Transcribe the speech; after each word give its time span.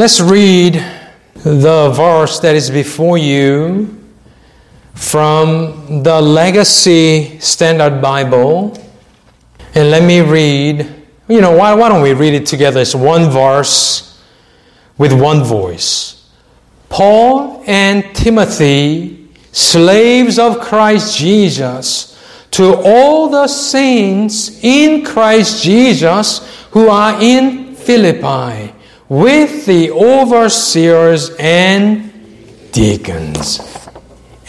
Let's 0.00 0.18
read 0.18 0.82
the 1.42 1.90
verse 1.90 2.40
that 2.40 2.54
is 2.54 2.70
before 2.70 3.18
you 3.18 4.02
from 4.94 6.02
the 6.02 6.22
Legacy 6.22 7.38
Standard 7.38 8.00
Bible. 8.00 8.82
And 9.74 9.90
let 9.90 10.02
me 10.02 10.22
read. 10.22 10.90
You 11.28 11.42
know, 11.42 11.54
why, 11.54 11.74
why 11.74 11.90
don't 11.90 12.00
we 12.00 12.14
read 12.14 12.32
it 12.32 12.46
together? 12.46 12.80
It's 12.80 12.94
one 12.94 13.28
verse 13.28 14.18
with 14.96 15.12
one 15.12 15.44
voice. 15.44 16.30
Paul 16.88 17.62
and 17.66 18.02
Timothy, 18.16 19.28
slaves 19.52 20.38
of 20.38 20.60
Christ 20.60 21.18
Jesus, 21.18 22.18
to 22.52 22.74
all 22.86 23.28
the 23.28 23.48
saints 23.48 24.64
in 24.64 25.04
Christ 25.04 25.62
Jesus 25.62 26.38
who 26.70 26.88
are 26.88 27.20
in 27.20 27.74
Philippi, 27.74 28.72
with 29.10 29.66
the 29.66 29.90
overseers 29.90 31.30
and 31.40 32.12
deacons. 32.70 33.88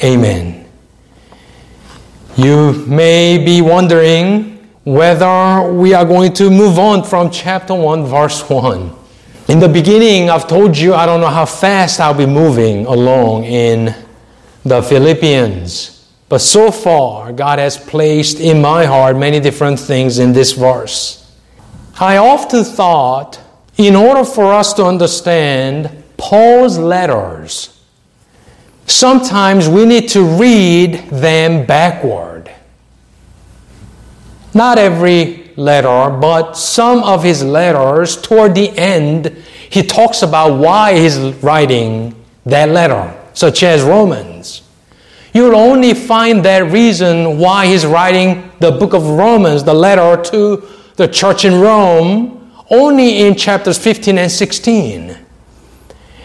Amen. 0.04 0.70
You 2.38 2.74
may 2.86 3.44
be 3.44 3.62
wondering 3.62 4.70
whether 4.84 5.74
we 5.74 5.96
are 5.96 6.06
going 6.06 6.34
to 6.34 6.52
move 6.52 6.78
on 6.78 7.04
from 7.04 7.32
chapter 7.32 7.74
1, 7.74 8.06
verse 8.06 8.48
1. 8.48 8.96
In 9.48 9.60
the 9.60 9.68
beginning, 9.68 10.30
I've 10.30 10.48
told 10.48 10.78
you 10.78 10.94
I 10.94 11.08
don't 11.08 11.22
know 11.22 11.28
how 11.28 11.46
fast 11.46 12.00
I'll 12.00 12.14
be 12.14 12.28
moving 12.28 12.86
along 12.86 13.46
in 13.46 13.96
the 14.64 14.84
Philippians. 14.84 16.08
But 16.30 16.40
so 16.40 16.70
far, 16.70 17.34
God 17.34 17.58
has 17.58 17.78
placed 17.78 18.40
in 18.40 18.62
my 18.62 18.86
heart 18.86 19.18
many 19.18 19.40
different 19.40 19.80
things 19.80 20.20
in 20.20 20.34
this 20.34 20.52
verse. 20.52 21.18
I 22.00 22.18
often 22.18 22.64
thought, 22.64 23.40
in 23.84 23.96
order 23.96 24.24
for 24.24 24.54
us 24.54 24.74
to 24.74 24.86
understand 24.86 26.04
Paul's 26.18 26.78
letters, 26.78 27.80
sometimes 28.86 29.68
we 29.68 29.86
need 29.86 30.10
to 30.10 30.24
read 30.24 30.96
them 31.10 31.66
backward. 31.66 32.52
Not 34.54 34.78
every 34.78 35.52
letter, 35.56 36.18
but 36.18 36.54
some 36.54 37.04
of 37.04 37.24
his 37.24 37.44
letters, 37.44 38.22
toward 38.22 38.56
the 38.56 38.70
end, 38.78 39.36
he 39.70 39.84
talks 39.84 40.22
about 40.22 40.60
why 40.60 40.98
he's 40.98 41.18
writing 41.42 42.16
that 42.46 42.70
letter, 42.70 43.18
such 43.34 43.64
as 43.64 43.82
Romans. 43.82 44.64
You'll 45.34 45.56
only 45.56 45.94
find 45.94 46.44
that 46.44 46.72
reason 46.72 47.38
why 47.38 47.68
he's 47.68 47.86
writing 47.86 48.52
the 48.60 48.72
book 48.72 48.94
of 48.94 49.08
Romans, 49.08 49.64
the 49.64 49.74
letter 49.74 50.22
to 50.32 50.68
the 50.98 51.08
church 51.08 51.46
in 51.46 51.62
Rome, 51.62 52.41
only 52.72 53.20
in 53.20 53.36
chapters 53.36 53.78
15 53.78 54.18
and 54.18 54.32
16 54.32 55.18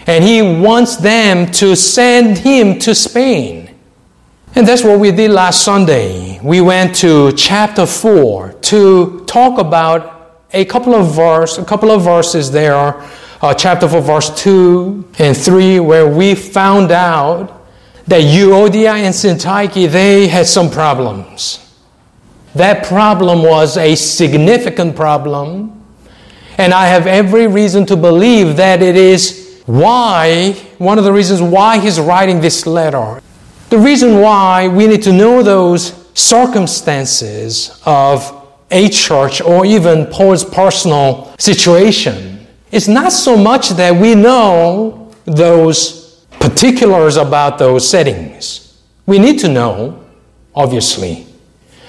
and 0.07 0.23
he 0.25 0.41
wants 0.41 0.97
them 0.97 1.51
to 1.51 1.75
send 1.75 2.39
him 2.39 2.79
to 2.79 2.95
Spain. 2.95 3.75
And 4.55 4.67
that's 4.67 4.85
what 4.85 5.01
we 5.01 5.11
did 5.11 5.33
last 5.33 5.65
Sunday. 5.65 6.41
We 6.43 6.61
went 6.61 6.95
to 6.97 7.33
chapter 7.33 7.85
4 7.85 8.53
to 8.53 9.25
talk 9.27 9.59
about 9.59 10.45
a 10.53 10.65
couple 10.65 10.95
of 10.95 11.15
verse, 11.15 11.59
a 11.59 11.65
couple 11.65 11.91
of 11.91 12.03
verses 12.03 12.51
there, 12.51 12.95
uh, 13.43 13.53
chapter 13.53 13.89
4 13.89 14.01
verse 14.01 14.43
2 14.43 15.13
and 15.19 15.37
3 15.37 15.81
where 15.81 16.07
we 16.07 16.35
found 16.35 16.93
out 16.93 17.67
that 18.07 18.23
Euodia 18.23 18.95
and 18.95 19.13
Syntyche 19.13 19.91
they 19.91 20.29
had 20.29 20.47
some 20.47 20.71
problems. 20.71 21.63
That 22.55 22.87
problem 22.87 23.43
was 23.43 23.77
a 23.77 23.95
significant 23.97 24.97
problem, 24.97 25.76
and 26.59 26.73
I 26.73 26.87
have 26.87 27.07
every 27.07 27.47
reason 27.47 27.87
to 27.87 27.97
believe 27.97 28.57
that 28.57 28.83
it 28.83 28.97
is 28.97 29.62
why, 29.67 30.53
one 30.79 30.99
of 30.99 31.05
the 31.05 31.12
reasons 31.12 31.43
why 31.43 31.79
he's 31.79 32.01
writing 32.01 32.41
this 32.41 32.67
letter. 32.67 33.21
The 33.71 33.79
reason 33.79 34.21
why 34.21 34.69
we 34.69 34.87
need 34.87 35.03
to 35.03 35.12
know 35.12 35.43
those 35.43 36.09
circumstances 36.15 37.83
of 37.84 38.47
a 38.71 38.89
church 38.89 39.41
or 39.41 39.67
even 39.67 40.06
Paul's 40.06 40.44
personal 40.44 41.34
situation 41.39 42.47
is 42.73 42.88
not 42.88 43.12
so 43.12 43.37
much 43.37 43.71
that 43.71 43.94
we 43.94 44.15
know 44.15 45.12
those 45.25 46.25
particulars 46.41 47.17
about 47.17 47.59
those 47.59 47.88
settings. 47.88 48.81
We 49.05 49.19
need 49.19 49.38
to 49.41 49.49
know, 49.49 50.05
obviously. 50.55 51.25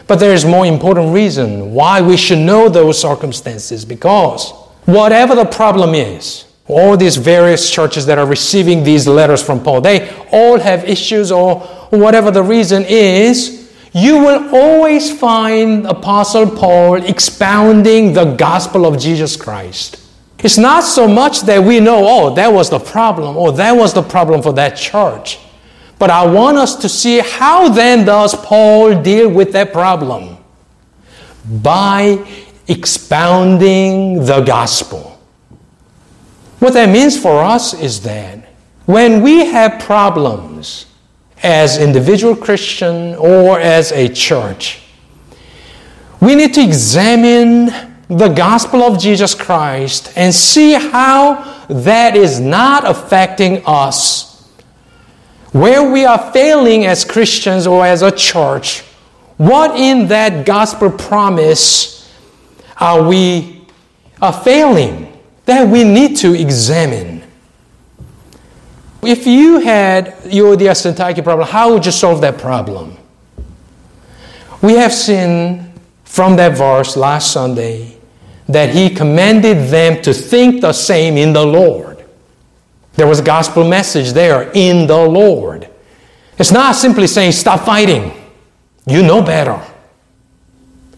But 0.07 0.19
there 0.19 0.33
is 0.33 0.45
more 0.45 0.65
important 0.65 1.13
reason 1.13 1.73
why 1.73 2.01
we 2.01 2.15
should 2.17 2.39
know 2.39 2.69
those 2.69 2.99
circumstances 2.99 3.83
because 3.83 4.51
whatever 4.85 5.35
the 5.35 5.45
problem 5.45 5.93
is, 5.93 6.45
all 6.67 6.97
these 6.97 7.17
various 7.17 7.69
churches 7.69 8.05
that 8.05 8.17
are 8.17 8.25
receiving 8.25 8.83
these 8.83 9.07
letters 9.07 9.43
from 9.43 9.61
Paul, 9.61 9.81
they 9.81 10.09
all 10.31 10.59
have 10.59 10.85
issues 10.85 11.31
or 11.31 11.59
whatever 11.89 12.31
the 12.31 12.43
reason 12.43 12.85
is, 12.87 13.71
you 13.93 14.17
will 14.19 14.55
always 14.55 15.17
find 15.17 15.85
Apostle 15.85 16.49
Paul 16.49 17.03
expounding 17.03 18.13
the 18.13 18.35
gospel 18.35 18.85
of 18.85 18.99
Jesus 18.99 19.35
Christ. 19.35 19.99
It's 20.39 20.57
not 20.57 20.83
so 20.83 21.07
much 21.07 21.41
that 21.41 21.63
we 21.63 21.79
know, 21.79 22.05
oh, 22.07 22.35
that 22.35 22.53
was 22.53 22.69
the 22.69 22.79
problem, 22.79 23.35
or 23.35 23.53
that 23.53 23.71
was 23.71 23.93
the 23.93 24.03
problem 24.03 24.41
for 24.41 24.53
that 24.53 24.77
church. 24.77 25.39
But 25.99 26.09
I 26.09 26.25
want 26.25 26.57
us 26.57 26.75
to 26.77 26.89
see 26.89 27.19
how 27.19 27.69
then 27.69 28.05
does 28.05 28.35
Paul 28.35 29.01
deal 29.01 29.29
with 29.29 29.51
that 29.53 29.73
problem? 29.73 30.37
By 31.61 32.25
expounding 32.67 34.25
the 34.25 34.41
gospel. 34.41 35.19
What 36.59 36.73
that 36.73 36.89
means 36.89 37.19
for 37.19 37.39
us 37.39 37.73
is 37.73 38.01
that 38.01 38.47
when 38.85 39.21
we 39.21 39.45
have 39.45 39.79
problems 39.79 40.85
as 41.43 41.77
individual 41.77 42.35
Christian 42.35 43.15
or 43.15 43.59
as 43.59 43.91
a 43.91 44.07
church, 44.09 44.81
we 46.19 46.35
need 46.35 46.53
to 46.55 46.61
examine 46.63 47.65
the 48.07 48.29
gospel 48.29 48.81
of 48.81 48.99
Jesus 48.99 49.35
Christ 49.35 50.13
and 50.15 50.33
see 50.33 50.73
how 50.73 51.65
that 51.67 52.15
is 52.15 52.39
not 52.39 52.89
affecting 52.89 53.61
us. 53.65 54.36
Where 55.51 55.89
we 55.89 56.05
are 56.05 56.31
failing 56.31 56.85
as 56.85 57.05
Christians 57.05 57.67
or 57.67 57.85
as 57.85 58.01
a 58.01 58.11
church, 58.11 58.81
what 59.37 59.79
in 59.79 60.07
that 60.07 60.45
gospel 60.45 60.91
promise 60.91 62.11
are 62.79 63.07
we 63.07 63.65
are 64.21 64.33
failing? 64.33 65.07
that 65.47 65.65
we 65.65 65.83
need 65.85 66.17
to 66.17 66.33
examine. 66.33 67.23
If 69.01 69.25
you 69.25 69.59
had 69.59 70.13
your 70.29 70.57
Syntyche 70.57 71.23
problem, 71.23 71.47
how 71.47 71.73
would 71.73 71.85
you 71.85 71.91
solve 71.91 72.19
that 72.21 72.37
problem? 72.37 72.97
We 74.61 74.73
have 74.73 74.93
seen 74.93 75.71
from 76.03 76.35
that 76.35 76.57
verse 76.57 76.97
last 76.97 77.31
Sunday 77.31 77.97
that 78.49 78.71
he 78.71 78.89
commanded 78.89 79.69
them 79.69 80.01
to 80.01 80.13
think 80.13 80.61
the 80.61 80.73
same 80.73 81.15
in 81.15 81.31
the 81.31 81.45
Lord. 81.45 81.86
There 82.97 83.07
was 83.07 83.19
a 83.19 83.23
gospel 83.23 83.63
message 83.63 84.11
there 84.11 84.51
in 84.53 84.87
the 84.87 84.97
Lord. 84.97 85.69
It's 86.37 86.51
not 86.51 86.75
simply 86.75 87.07
saying, 87.07 87.31
stop 87.31 87.61
fighting. 87.61 88.11
You 88.87 89.03
know 89.03 89.21
better. 89.21 89.61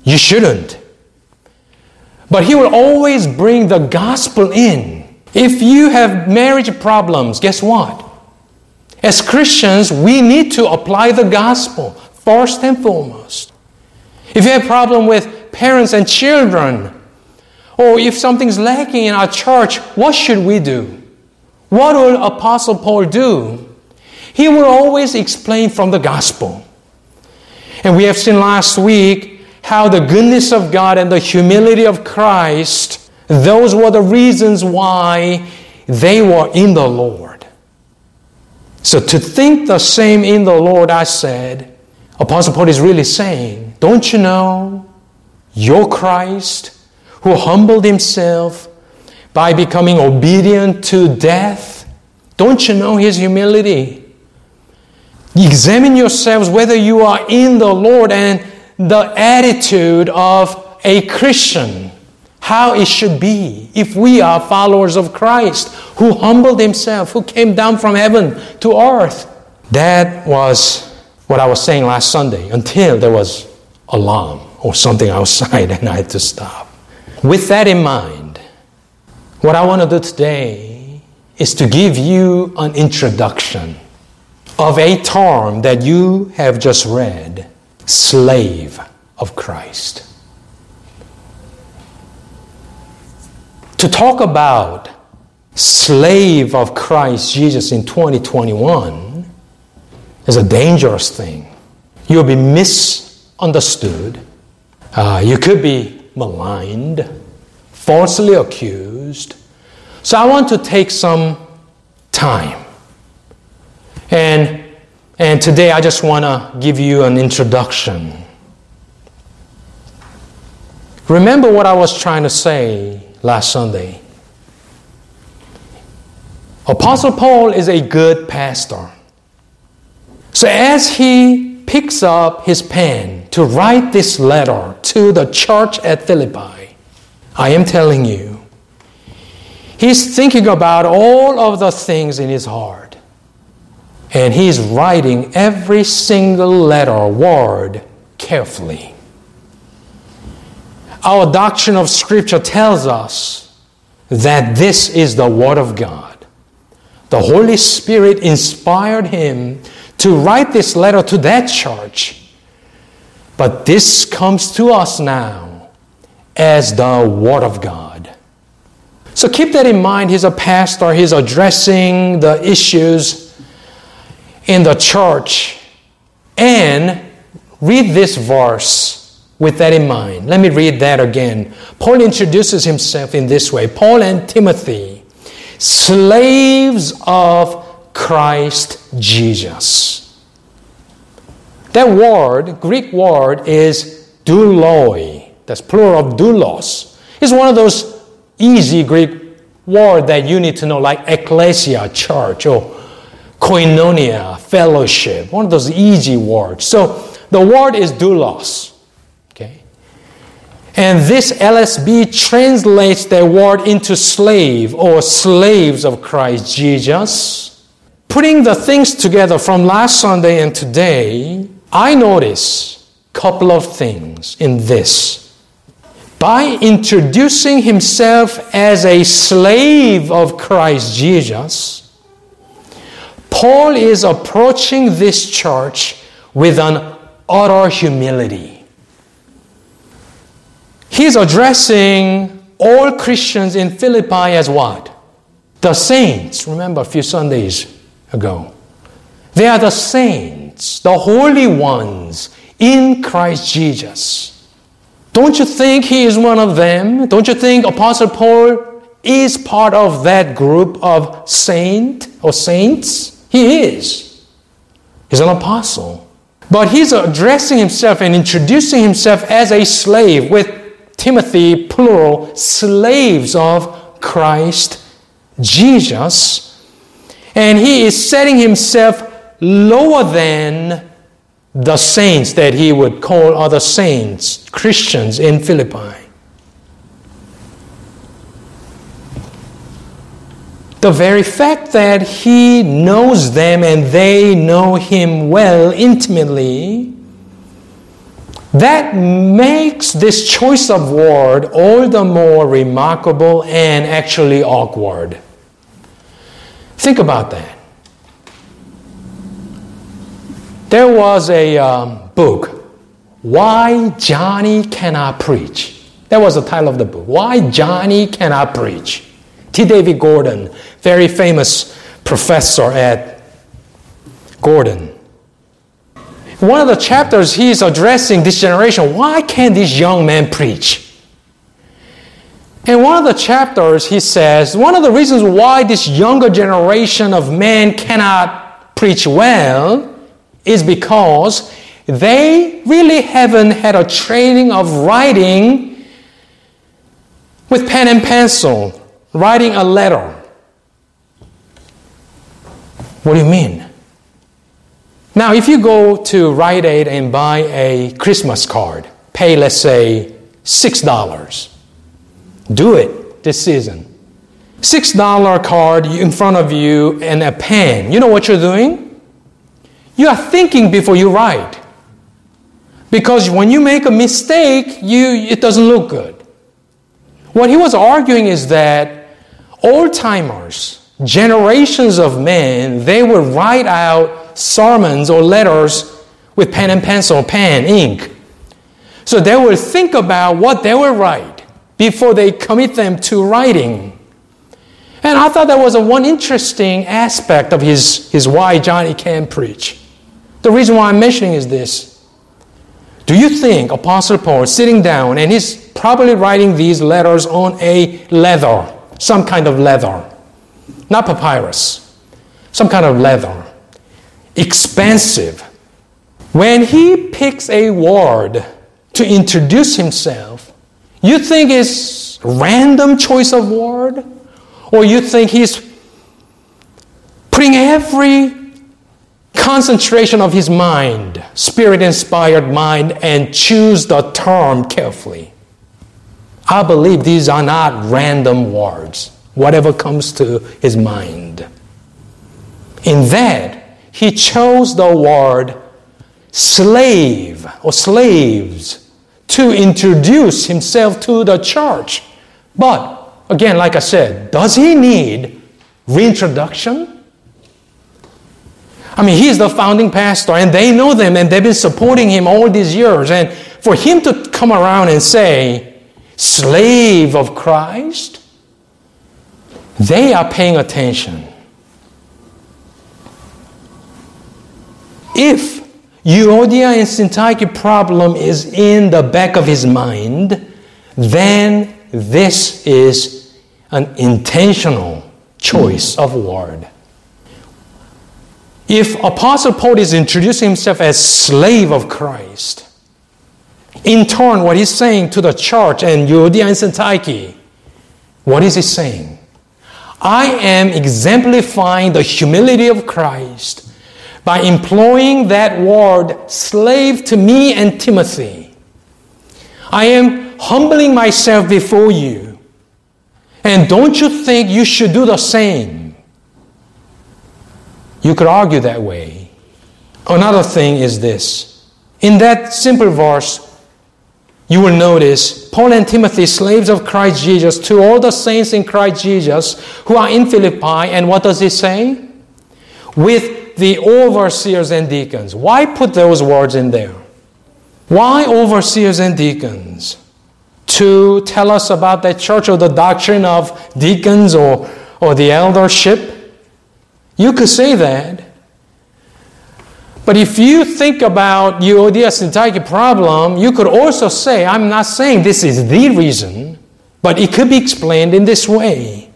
You 0.04 0.18
shouldn't. 0.18 0.80
But 2.32 2.46
he 2.46 2.56
will 2.56 2.74
always 2.74 3.28
bring 3.28 3.68
the 3.68 3.80
gospel 3.80 4.52
in. 4.52 5.14
If 5.34 5.62
you 5.62 5.90
have 5.90 6.30
marriage 6.30 6.80
problems, 6.80 7.40
guess 7.40 7.62
what? 7.62 8.06
As 9.04 9.22
Christians, 9.22 9.92
we 9.92 10.22
need 10.22 10.54
to 10.54 10.68
apply 10.70 11.12
the 11.12 11.24
gospel 11.24 11.92
first 11.92 12.64
and 12.64 12.81
foremost. 12.81 13.52
If 14.34 14.46
you 14.46 14.52
have 14.52 14.64
a 14.64 14.68
problem 14.68 15.06
with 15.06 15.52
parents 15.52 15.94
and 15.94 16.08
children, 16.08 16.94
or 17.78 18.00
if 18.00 18.18
something's 18.18 18.58
lacking 18.58 19.06
in 19.06 19.14
our 19.14 19.28
church, 19.28 19.78
what 19.96 20.14
should 20.14 20.40
we 20.40 20.60
do? 20.60 20.99
What 21.69 21.96
will 21.96 22.24
Apostle 22.24 22.75
Paul 22.75 23.06
do? 23.06 23.75
He 24.33 24.48
will 24.48 24.66
always 24.66 25.16
explain 25.16 25.69
from 25.69 25.92
the 25.92 25.98
gospel. 25.98 26.66
And 27.83 27.95
we 27.95 28.04
have 28.04 28.18
seen 28.18 28.39
last 28.39 28.77
week 28.77 29.42
how 29.63 29.88
the 29.88 30.00
goodness 30.00 30.51
of 30.51 30.71
God 30.71 30.98
and 30.98 31.12
the 31.12 31.19
humility 31.19 31.86
of 31.86 32.04
Christ, 32.04 33.12
those 33.27 33.75
were 33.75 33.92
the 33.92 34.01
reasons 34.01 34.63
why 34.63 35.48
they 35.88 36.21
were 36.21 36.51
in 36.54 36.74
the 36.74 36.88
Lord. 36.88 37.45
So 38.81 39.00
to 39.00 39.19
think 39.19 39.68
the 39.68 39.80
same 39.80 40.24
in 40.24 40.45
the 40.45 40.56
Lord, 40.56 40.89
I 40.89 41.04
said, 41.04 41.77
Apostle 42.19 42.54
Paul 42.54 42.69
is 42.69 42.80
really 42.80 43.04
saying, 43.04 43.75
don't 43.80 44.12
you 44.12 44.19
know 44.19 44.92
your 45.54 45.88
Christ 45.89 46.77
who 47.21 47.36
humbled 47.36 47.83
himself 47.83 48.69
by 49.34 49.54
becoming 49.54 50.00
obedient 50.00 50.84
to 50.86 51.16
death? 51.16 51.88
Don't 52.38 52.68
you 52.68 52.74
know 52.76 52.98
his 52.98 53.18
humility? 53.18 54.06
Examine 55.36 55.96
yourselves 55.96 56.50
whether 56.50 56.76
you 56.76 57.02
are 57.02 57.26
in 57.30 57.58
the 57.58 57.74
Lord 57.74 58.12
and 58.12 58.44
the 58.78 59.14
attitude 59.16 60.10
of 60.10 60.78
a 60.84 61.06
Christian. 61.08 61.92
how 62.50 62.74
it 62.74 62.88
should 62.88 63.20
be 63.20 63.70
if 63.76 63.96
we 63.96 64.22
are 64.22 64.40
followers 64.40 64.96
of 64.96 65.14
Christ 65.14 65.68
who 66.00 66.14
humbled 66.14 66.60
himself, 66.60 67.12
who 67.12 67.22
came 67.22 67.54
down 67.54 67.78
from 67.78 67.94
heaven 67.94 68.42
to 68.62 68.76
earth. 68.76 69.28
That 69.70 70.26
was 70.26 70.90
what 71.28 71.40
I 71.40 71.46
was 71.46 71.64
saying 71.64 71.86
last 71.86 72.12
Sunday 72.12 72.50
until 72.50 72.98
there 72.98 73.12
was 73.12 73.48
alarm 73.90 74.40
or 74.64 74.74
something 74.74 75.10
outside 75.20 75.70
and 75.70 75.88
I 75.88 75.98
had 75.98 76.10
to 76.12 76.20
stop. 76.20 76.68
With 77.24 77.48
that 77.50 77.68
in 77.68 77.84
mind, 77.84 78.19
what 79.41 79.56
I 79.56 79.65
want 79.65 79.81
to 79.81 79.88
do 79.88 80.00
today 80.00 81.01
is 81.38 81.56
to 81.56 81.68
give 81.68 81.97
you 81.97 82.53
an 82.57 82.75
introduction 82.75 83.75
of 84.57 84.77
a 84.77 85.01
term 85.01 85.62
that 85.62 85.81
you 85.81 86.25
have 86.36 86.59
just 86.59 86.86
read 86.86 87.47
slave 87.86 88.80
of 89.18 89.36
Christ. 89.36 90.06
To 93.77 93.88
talk 93.88 94.19
about 94.19 94.89
slave 95.56 96.53
of 96.53 96.75
Christ 96.75 97.33
Jesus 97.33 97.71
in 97.71 97.85
2021 97.85 99.25
is 100.27 100.35
a 100.35 100.44
dangerous 100.44 101.15
thing. 101.15 101.47
You'll 102.09 102.25
be 102.25 102.35
misunderstood. 102.35 104.19
Uh, 104.94 105.21
you 105.24 105.38
could 105.38 105.62
be 105.62 106.01
maligned, 106.15 107.09
falsely 107.89 108.36
accused. 108.36 109.36
So 110.03 110.15
I 110.15 110.24
want 110.27 110.47
to 110.50 110.59
take 110.59 110.91
some 110.91 111.36
time. 112.12 112.63
And, 114.12 114.63
and 115.18 115.41
today 115.41 115.71
I 115.71 115.81
just 115.81 116.03
want 116.03 116.24
to 116.24 116.56
give 116.59 116.77
you 116.77 117.03
an 117.03 117.18
introduction. 117.18 118.13
Remember 121.07 121.51
what 121.51 121.65
I 121.65 121.74
was 121.74 122.00
trying 122.00 122.21
to 122.21 122.30
say 122.30 123.01
last 123.24 123.51
Sunday. 123.51 124.00
Apostle 126.68 127.13
Paul 127.13 127.53
is 127.53 127.69
a 127.69 127.81
good 127.81 128.30
pastor. 128.30 128.88
So 130.31 130.47
as 130.47 130.95
he 130.95 131.63
picks 131.65 132.03
up 132.03 132.45
his 132.45 132.62
pen 132.62 133.27
to 133.30 133.45
write 133.45 133.92
this 133.92 134.19
letter 134.19 134.75
to 134.80 135.12
the 135.12 135.25
church 135.31 135.80
at 135.80 136.03
Philippi, 136.03 136.58
I 137.39 137.51
am 137.51 137.63
telling 137.63 138.03
you, 138.03 138.45
he's 139.77 140.13
thinking 140.13 140.45
about 140.45 140.86
all 140.86 141.39
of 141.39 141.62
the 141.62 141.71
things 141.71 142.19
in 142.19 142.27
his 142.27 142.44
heart. 142.44 142.97
And 144.12 144.33
he's 144.33 144.59
writing 144.59 145.33
every 145.33 145.86
single 145.86 146.50
letter, 146.50 147.07
word 147.07 147.81
carefully. 148.18 148.94
Our 151.01 151.31
doctrine 151.31 151.77
of 151.77 151.89
Scripture 151.89 152.39
tells 152.39 152.86
us 152.86 153.57
that 154.09 154.57
this 154.57 154.89
is 154.89 155.15
the 155.15 155.30
Word 155.30 155.57
of 155.57 155.77
God. 155.77 156.25
The 157.09 157.21
Holy 157.21 157.56
Spirit 157.56 158.19
inspired 158.19 159.07
him 159.07 159.62
to 160.00 160.13
write 160.18 160.51
this 160.51 160.75
letter 160.75 161.01
to 161.03 161.18
that 161.19 161.47
church. 161.47 162.33
But 163.38 163.65
this 163.65 164.03
comes 164.03 164.51
to 164.56 164.71
us 164.71 165.00
now 165.00 165.49
as 166.39 166.74
the 166.75 167.07
Word 167.07 167.44
of 167.44 167.62
God. 167.62 168.15
So 169.13 169.27
keep 169.27 169.51
that 169.51 169.65
in 169.65 169.81
mind. 169.81 170.09
He's 170.09 170.24
a 170.24 170.31
pastor, 170.31 170.94
he's 170.94 171.12
addressing 171.12 172.21
the 172.21 172.41
issues 172.44 173.38
in 174.47 174.63
the 174.63 174.74
church. 174.74 175.59
And 176.38 177.06
read 177.59 177.94
this 177.94 178.15
verse 178.15 179.27
with 179.39 179.57
that 179.57 179.74
in 179.74 179.88
mind. 179.88 180.27
Let 180.27 180.39
me 180.39 180.50
read 180.50 180.80
that 180.80 181.01
again. 181.01 181.53
Paul 181.80 182.01
introduces 182.01 182.63
himself 182.63 183.13
in 183.13 183.27
this 183.27 183.51
way 183.51 183.68
Paul 183.68 184.01
and 184.01 184.27
Timothy, 184.27 185.03
slaves 185.57 186.94
of 187.06 187.94
Christ 187.94 188.81
Jesus. 188.97 190.18
That 191.74 191.89
word, 191.89 192.62
Greek 192.62 192.94
word, 192.94 193.47
is 193.47 194.13
douloi. 194.24 195.19
That's 195.50 195.62
plural 195.62 196.06
of 196.06 196.13
doulos. 196.13 196.96
It's 197.19 197.31
one 197.31 197.48
of 197.48 197.56
those 197.56 198.06
easy 198.38 198.84
Greek 198.84 199.10
words 199.66 200.06
that 200.06 200.25
you 200.25 200.40
need 200.40 200.56
to 200.57 200.68
know, 200.68 200.78
like 200.78 201.00
ecclesia, 201.07 201.90
church, 201.90 202.46
or 202.46 202.62
koinonia, 203.40 204.40
fellowship. 204.40 205.34
One 205.34 205.46
of 205.46 205.51
those 205.51 205.72
easy 205.72 206.18
words. 206.18 206.66
So 206.66 207.04
the 207.31 207.44
word 207.44 207.74
is 207.74 207.92
doulos. 207.92 208.78
Okay? 209.31 209.63
And 210.75 211.00
this 211.10 211.31
LSB 211.31 212.16
translates 212.16 213.06
that 213.06 213.25
word 213.25 213.68
into 213.68 213.95
slave 213.95 214.75
or 214.75 215.02
slaves 215.02 215.84
of 215.84 216.00
Christ 216.00 216.56
Jesus. 216.56 217.68
Putting 218.07 218.44
the 218.44 218.54
things 218.54 218.94
together 218.94 219.40
from 219.40 219.66
last 219.66 220.00
Sunday 220.00 220.44
and 220.44 220.54
today, 220.54 221.50
I 221.72 221.95
notice 221.95 222.88
a 223.16 223.19
couple 223.19 223.52
of 223.52 223.75
things 223.75 224.38
in 224.40 224.57
this. 224.68 225.29
By 226.19 226.57
introducing 226.62 227.62
himself 227.62 228.54
as 228.54 228.83
a 228.83 229.06
slave 229.06 230.12
of 230.12 230.38
Christ 230.38 230.95
Jesus, 230.98 231.98
Paul 233.30 233.77
is 233.77 234.04
approaching 234.04 234.88
this 234.95 235.31
church 235.31 236.04
with 236.33 236.60
an 236.60 236.98
utter 237.30 237.69
humility. 237.69 238.66
He's 240.89 241.16
addressing 241.16 242.45
all 242.57 242.92
Christians 242.98 243.56
in 243.56 243.69
Philippi 243.69 244.36
as 244.36 244.50
what? 244.50 244.94
The 245.62 245.74
saints. 245.74 246.45
Remember 246.45 246.81
a 246.81 246.86
few 246.86 247.01
Sundays 247.01 247.80
ago. 248.12 248.54
They 249.33 249.48
are 249.48 249.60
the 249.60 249.69
saints, 249.69 250.81
the 250.81 250.98
holy 250.98 251.48
ones 251.48 252.36
in 252.57 253.01
Christ 253.01 253.54
Jesus. 253.54 254.38
Don't 255.19 255.38
you 255.38 255.44
think 255.44 255.83
he 255.83 256.06
is 256.06 256.18
one 256.18 256.39
of 256.39 256.56
them? 256.56 257.06
Don't 257.06 257.27
you 257.27 257.33
think 257.33 257.66
Apostle 257.66 258.07
Paul 258.07 258.81
is 259.04 259.38
part 259.38 259.74
of 259.74 260.06
that 260.06 260.33
group 260.33 260.81
of 260.81 261.30
saint 261.30 262.07
or 262.21 262.31
saints? 262.31 263.27
He 263.27 263.63
is. 263.63 264.25
He's 265.10 265.19
an 265.19 265.27
apostle. 265.27 266.10
But 266.50 266.69
he's 266.69 266.94
addressing 266.94 267.57
himself 267.57 268.01
and 268.01 268.16
introducing 268.16 268.81
himself 268.81 269.24
as 269.25 269.51
a 269.51 269.66
slave 269.66 270.31
with 270.31 270.48
Timothy, 270.95 271.68
plural, 271.68 272.33
slaves 272.33 273.36
of 273.36 274.00
Christ 274.00 274.81
Jesus. 275.42 276.66
And 277.36 277.57
he 277.57 277.81
is 277.81 278.10
setting 278.10 278.38
himself 278.38 279.04
lower 279.42 280.06
than 280.06 280.89
the 281.53 281.77
saints 281.77 282.33
that 282.33 282.53
he 282.53 282.71
would 282.71 283.01
call 283.01 283.37
other 283.37 283.59
saints, 283.59 284.47
Christians 284.49 285.19
in 285.19 285.39
Philippi. 285.44 285.95
The 290.81 290.91
very 290.91 291.23
fact 291.23 291.73
that 291.73 292.01
he 292.01 292.63
knows 292.63 293.33
them 293.33 293.63
and 293.63 293.85
they 293.87 294.33
know 294.33 294.75
him 294.75 295.29
well, 295.29 295.71
intimately, 295.71 296.94
that 298.53 298.95
makes 298.95 299.91
this 299.91 300.27
choice 300.29 300.69
of 300.69 300.91
word 300.91 301.45
all 301.53 301.89
the 301.89 302.03
more 302.03 302.47
remarkable 302.47 303.44
and 303.44 303.85
actually 303.85 304.41
awkward. 304.41 305.19
Think 306.77 306.97
about 306.97 307.29
that. 307.31 307.58
There 310.69 310.88
was 310.88 311.30
a 311.30 311.57
um, 311.57 312.09
book, 312.16 312.47
Why 313.21 313.90
Johnny 313.97 314.64
Cannot 314.64 315.19
Preach. 315.19 315.90
That 316.09 316.19
was 316.19 316.35
the 316.35 316.42
title 316.42 316.69
of 316.69 316.78
the 316.78 316.85
book. 316.85 317.06
Why 317.06 317.49
Johnny 317.49 318.07
Cannot 318.07 318.54
Preach. 318.54 319.06
T. 319.52 319.66
David 319.66 319.99
Gordon, 319.99 320.49
very 320.81 321.07
famous 321.07 321.78
professor 322.04 322.71
at 322.71 323.21
Gordon 324.42 324.99
one 326.40 326.61
of 326.61 326.68
the 326.68 326.76
chapters, 326.76 327.33
he's 327.33 327.61
addressing 327.61 328.23
this 328.23 328.40
generation. 328.40 328.95
Why 328.95 329.21
can't 329.21 329.54
this 329.54 329.78
young 329.78 330.06
man 330.06 330.30
preach? 330.30 330.85
In 332.66 332.81
one 332.81 332.97
of 332.97 333.04
the 333.04 333.19
chapters, 333.19 333.88
he 333.88 333.99
says, 333.99 334.56
one 334.56 334.76
of 334.76 334.83
the 334.83 334.92
reasons 334.92 335.23
why 335.23 335.64
this 335.64 335.88
younger 335.88 336.30
generation 336.30 337.14
of 337.14 337.33
men 337.33 337.73
cannot 337.73 338.76
preach 338.76 339.06
well 339.06 339.89
is 340.46 340.64
because 340.64 341.54
they 341.86 342.62
really 342.66 343.02
haven't 343.02 343.52
had 343.52 343.76
a 343.76 343.84
training 343.84 344.52
of 344.52 344.72
writing 344.72 345.86
with 347.50 347.68
pen 347.68 347.88
and 347.88 348.04
pencil, 348.04 348.80
writing 349.14 349.56
a 349.56 349.64
letter. 349.64 350.16
What 353.04 353.14
do 353.14 353.19
you 353.19 353.26
mean? 353.26 353.66
Now, 355.16 355.34
if 355.34 355.48
you 355.48 355.62
go 355.62 356.04
to 356.06 356.31
Rite 356.31 356.66
Aid 356.66 356.88
and 356.88 357.12
buy 357.12 357.40
a 357.40 357.92
Christmas 357.98 358.46
card, 358.46 358.88
pay, 359.14 359.36
let's 359.36 359.58
say, 359.58 360.16
$6. 360.44 361.54
Do 362.54 362.76
it 362.76 363.24
this 363.24 363.44
season. 363.44 363.86
$6 364.62 365.44
card 365.44 365.86
in 365.86 366.12
front 366.12 366.38
of 366.38 366.52
you 366.52 367.02
and 367.02 367.24
a 367.24 367.31
pen. 367.31 367.92
You 367.92 368.00
know 368.00 368.08
what 368.08 368.28
you're 368.28 368.40
doing? 368.40 368.89
You 369.99 370.07
are 370.07 370.15
thinking 370.15 370.71
before 370.71 370.95
you 370.95 371.09
write. 371.09 371.59
Because 372.89 373.29
when 373.29 373.51
you 373.51 373.59
make 373.59 373.85
a 373.85 373.91
mistake, 373.91 374.79
you, 374.81 375.07
it 375.07 375.41
doesn't 375.41 375.65
look 375.65 375.89
good. 375.89 376.15
What 377.33 377.49
he 377.49 377.57
was 377.57 377.73
arguing 377.73 378.27
is 378.27 378.47
that 378.47 379.09
old 379.61 379.91
timers, 379.91 380.89
generations 381.03 381.99
of 381.99 382.18
men, 382.21 382.85
they 382.85 383.03
would 383.03 383.35
write 383.35 383.65
out 383.65 384.39
sermons 384.39 385.09
or 385.09 385.21
letters 385.21 386.01
with 386.37 386.53
pen 386.53 386.69
and 386.69 386.81
pencil, 386.81 387.21
pen, 387.21 387.65
ink. 387.65 388.15
So 389.03 389.19
they 389.19 389.35
would 389.35 389.59
think 389.59 389.95
about 389.95 390.37
what 390.37 390.63
they 390.63 390.75
would 390.75 390.97
write 390.97 391.45
before 391.77 392.13
they 392.13 392.31
commit 392.31 392.73
them 392.73 392.95
to 392.99 393.21
writing. 393.21 393.99
And 395.03 395.18
I 395.18 395.27
thought 395.27 395.47
that 395.47 395.59
was 395.59 395.75
a 395.75 395.81
one 395.81 396.06
interesting 396.06 396.85
aspect 396.85 397.51
of 397.51 397.59
his, 397.59 398.09
his 398.13 398.29
why 398.29 398.59
Johnny 398.59 398.94
can 398.94 399.27
preach. 399.27 399.75
The 400.42 400.52
reason 400.52 400.76
why 400.76 400.90
I'm 400.90 401.00
mentioning 401.00 401.34
is 401.34 401.48
this. 401.48 402.06
Do 403.06 403.18
you 403.18 403.30
think 403.30 403.72
Apostle 403.72 404.18
Paul 404.18 404.46
sitting 404.46 404.81
down 404.81 405.18
and 405.18 405.31
he's 405.31 405.69
probably 405.69 406.14
writing 406.14 406.56
these 406.56 406.81
letters 406.81 407.26
on 407.26 407.58
a 407.62 408.06
leather, 408.12 408.72
some 409.00 409.26
kind 409.26 409.48
of 409.48 409.58
leather, 409.58 410.10
not 410.90 411.06
papyrus, 411.06 411.98
some 412.52 412.69
kind 412.69 412.86
of 412.86 412.98
leather, 412.98 413.46
expensive. 414.36 415.42
When 416.31 416.64
he 416.64 417.08
picks 417.08 417.50
a 417.50 417.72
word 417.72 418.46
to 418.94 419.08
introduce 419.08 419.76
himself, 419.76 420.54
you 421.02 421.19
think 421.19 421.52
it's 421.52 422.19
random 422.24 422.98
choice 422.98 423.34
of 423.34 423.50
word? 423.50 424.04
Or 424.72 424.86
you 424.86 425.02
think 425.02 425.31
he's 425.31 425.68
putting 427.31 427.56
every 427.56 428.39
concentration 429.33 430.21
of 430.21 430.33
his 430.33 430.50
mind, 430.50 431.24
spirit 431.33 431.81
inspired 431.81 432.52
mind, 432.52 432.94
and 433.02 433.33
choose 433.33 433.88
the 433.88 434.12
term 434.12 434.66
carefully. 434.66 435.33
I 436.48 436.64
believe 436.64 437.04
these 437.04 437.30
are 437.30 437.44
not 437.44 437.92
random 437.92 438.52
words, 438.52 439.12
whatever 439.36 439.71
comes 439.71 440.12
to 440.14 440.40
his 440.62 440.76
mind. 440.76 441.48
In 442.83 443.09
that, 443.09 443.78
he 443.92 444.12
chose 444.12 444.76
the 444.76 444.95
word 444.95 445.56
slave 446.31 447.48
or 447.64 447.74
slaves 447.74 448.90
to 449.28 449.56
introduce 449.56 450.45
himself 450.45 451.00
to 451.02 451.24
the 451.24 451.38
church. 451.38 452.04
But 452.56 453.14
again, 453.30 453.57
like 453.57 453.76
I 453.76 453.80
said, 453.80 454.31
does 454.31 454.56
he 454.56 454.76
need 454.76 455.42
reintroduction? 455.88 456.98
I 458.99 459.01
mean, 459.01 459.18
he's 459.18 459.37
the 459.37 459.47
founding 459.47 459.89
pastor 459.89 460.33
and 460.33 460.51
they 460.51 460.75
know 460.75 460.94
them 460.94 461.15
and 461.15 461.29
they've 461.29 461.41
been 461.41 461.53
supporting 461.53 462.09
him 462.09 462.27
all 462.27 462.49
these 462.49 462.75
years. 462.75 463.11
And 463.11 463.31
for 463.31 463.73
him 463.73 464.01
to 464.01 464.29
come 464.29 464.51
around 464.51 464.89
and 464.89 465.01
say, 465.01 465.81
slave 466.18 467.15
of 467.15 467.33
Christ, 467.33 468.21
they 469.79 470.13
are 470.13 470.29
paying 470.29 470.57
attention. 470.57 471.25
If 475.15 475.65
Euodia 476.03 476.73
and 476.73 476.85
Syntyche 476.85 477.56
problem 477.56 478.18
is 478.18 478.51
in 478.51 478.89
the 478.89 479.01
back 479.01 479.37
of 479.37 479.45
his 479.45 479.65
mind, 479.65 480.45
then 480.97 481.73
this 481.91 482.68
is 482.68 483.39
an 483.71 483.95
intentional 483.95 485.09
choice 485.37 485.97
of 485.97 486.15
word. 486.15 486.68
If 488.69 489.04
Apostle 489.04 489.54
Paul 489.54 489.80
is 489.80 489.95
introducing 489.95 490.49
himself 490.49 490.80
as 490.80 491.04
slave 491.04 491.71
of 491.71 491.90
Christ, 491.90 492.69
in 493.83 494.06
turn, 494.06 494.44
what 494.44 494.57
he's 494.57 494.69
saying 494.69 495.09
to 495.11 495.21
the 495.21 495.33
church 495.33 495.83
and 495.83 496.07
Euodia 496.07 496.45
and 496.45 496.56
Syntyche, 496.56 497.33
what 498.26 498.44
is 498.44 498.54
he 498.54 498.61
saying? 498.61 499.18
I 499.99 500.28
am 500.28 500.69
exemplifying 500.69 501.94
the 501.94 502.04
humility 502.04 502.68
of 502.68 502.85
Christ 502.85 503.71
by 504.23 504.42
employing 504.42 505.30
that 505.30 505.59
word 505.59 506.30
slave 506.30 507.04
to 507.06 507.18
me 507.18 507.54
and 507.54 507.81
Timothy. 507.81 508.54
I 509.71 509.85
am 509.85 510.38
humbling 510.38 510.94
myself 510.94 511.49
before 511.49 511.92
you. 511.92 512.38
And 513.43 513.67
don't 513.67 513.99
you 513.99 514.10
think 514.23 514.49
you 514.49 514.63
should 514.63 514.93
do 514.93 515.08
the 515.08 515.17
same? 515.17 515.88
You 518.01 518.15
could 518.15 518.27
argue 518.27 518.60
that 518.62 518.82
way. 518.82 519.29
Another 520.08 520.43
thing 520.43 520.77
is 520.77 520.99
this. 520.99 521.69
In 522.01 522.17
that 522.19 522.53
simple 522.53 522.89
verse, 522.89 523.45
you 524.47 524.62
will 524.62 524.75
notice 524.75 525.47
Paul 525.49 525.73
and 525.73 525.88
Timothy, 525.88 526.25
slaves 526.25 526.69
of 526.69 526.84
Christ 526.84 527.23
Jesus, 527.23 527.60
to 527.60 527.84
all 527.84 527.99
the 527.99 528.12
saints 528.12 528.53
in 528.53 528.63
Christ 528.63 529.03
Jesus 529.03 529.63
who 529.86 529.95
are 529.95 530.10
in 530.10 530.25
Philippi. 530.25 530.89
And 530.91 531.08
what 531.08 531.23
does 531.23 531.39
he 531.39 531.49
say? 531.49 532.08
With 532.95 533.56
the 533.58 533.77
overseers 533.77 534.71
and 534.71 534.89
deacons. 534.89 535.36
Why 535.36 535.65
put 535.65 535.93
those 535.93 536.23
words 536.23 536.56
in 536.56 536.71
there? 536.71 536.95
Why 537.89 538.25
overseers 538.25 538.99
and 538.99 539.15
deacons? 539.15 539.97
To 540.67 541.21
tell 541.25 541.51
us 541.51 541.69
about 541.69 542.01
the 542.01 542.13
church 542.13 542.49
or 542.49 542.58
the 542.58 542.69
doctrine 542.69 543.25
of 543.25 543.73
deacons 543.77 544.34
or, 544.34 544.69
or 544.99 545.13
the 545.13 545.32
eldership? 545.32 546.18
You 547.19 547.34
could 547.34 547.49
say 547.49 547.76
that. 547.76 548.23
But 550.06 550.15
if 550.15 550.39
you 550.39 550.63
think 550.63 551.02
about 551.02 551.62
Euodia 551.62 552.08
Syntyche 552.08 552.65
problem, 552.65 553.38
you 553.38 553.52
could 553.52 553.67
also 553.67 554.08
say, 554.08 554.45
I'm 554.45 554.69
not 554.69 554.86
saying 554.86 555.23
this 555.23 555.43
is 555.43 555.67
the 555.67 555.89
reason, 555.89 556.58
but 557.02 557.19
it 557.19 557.34
could 557.34 557.49
be 557.49 557.58
explained 557.58 558.13
in 558.13 558.23
this 558.23 558.47
way. 558.47 559.12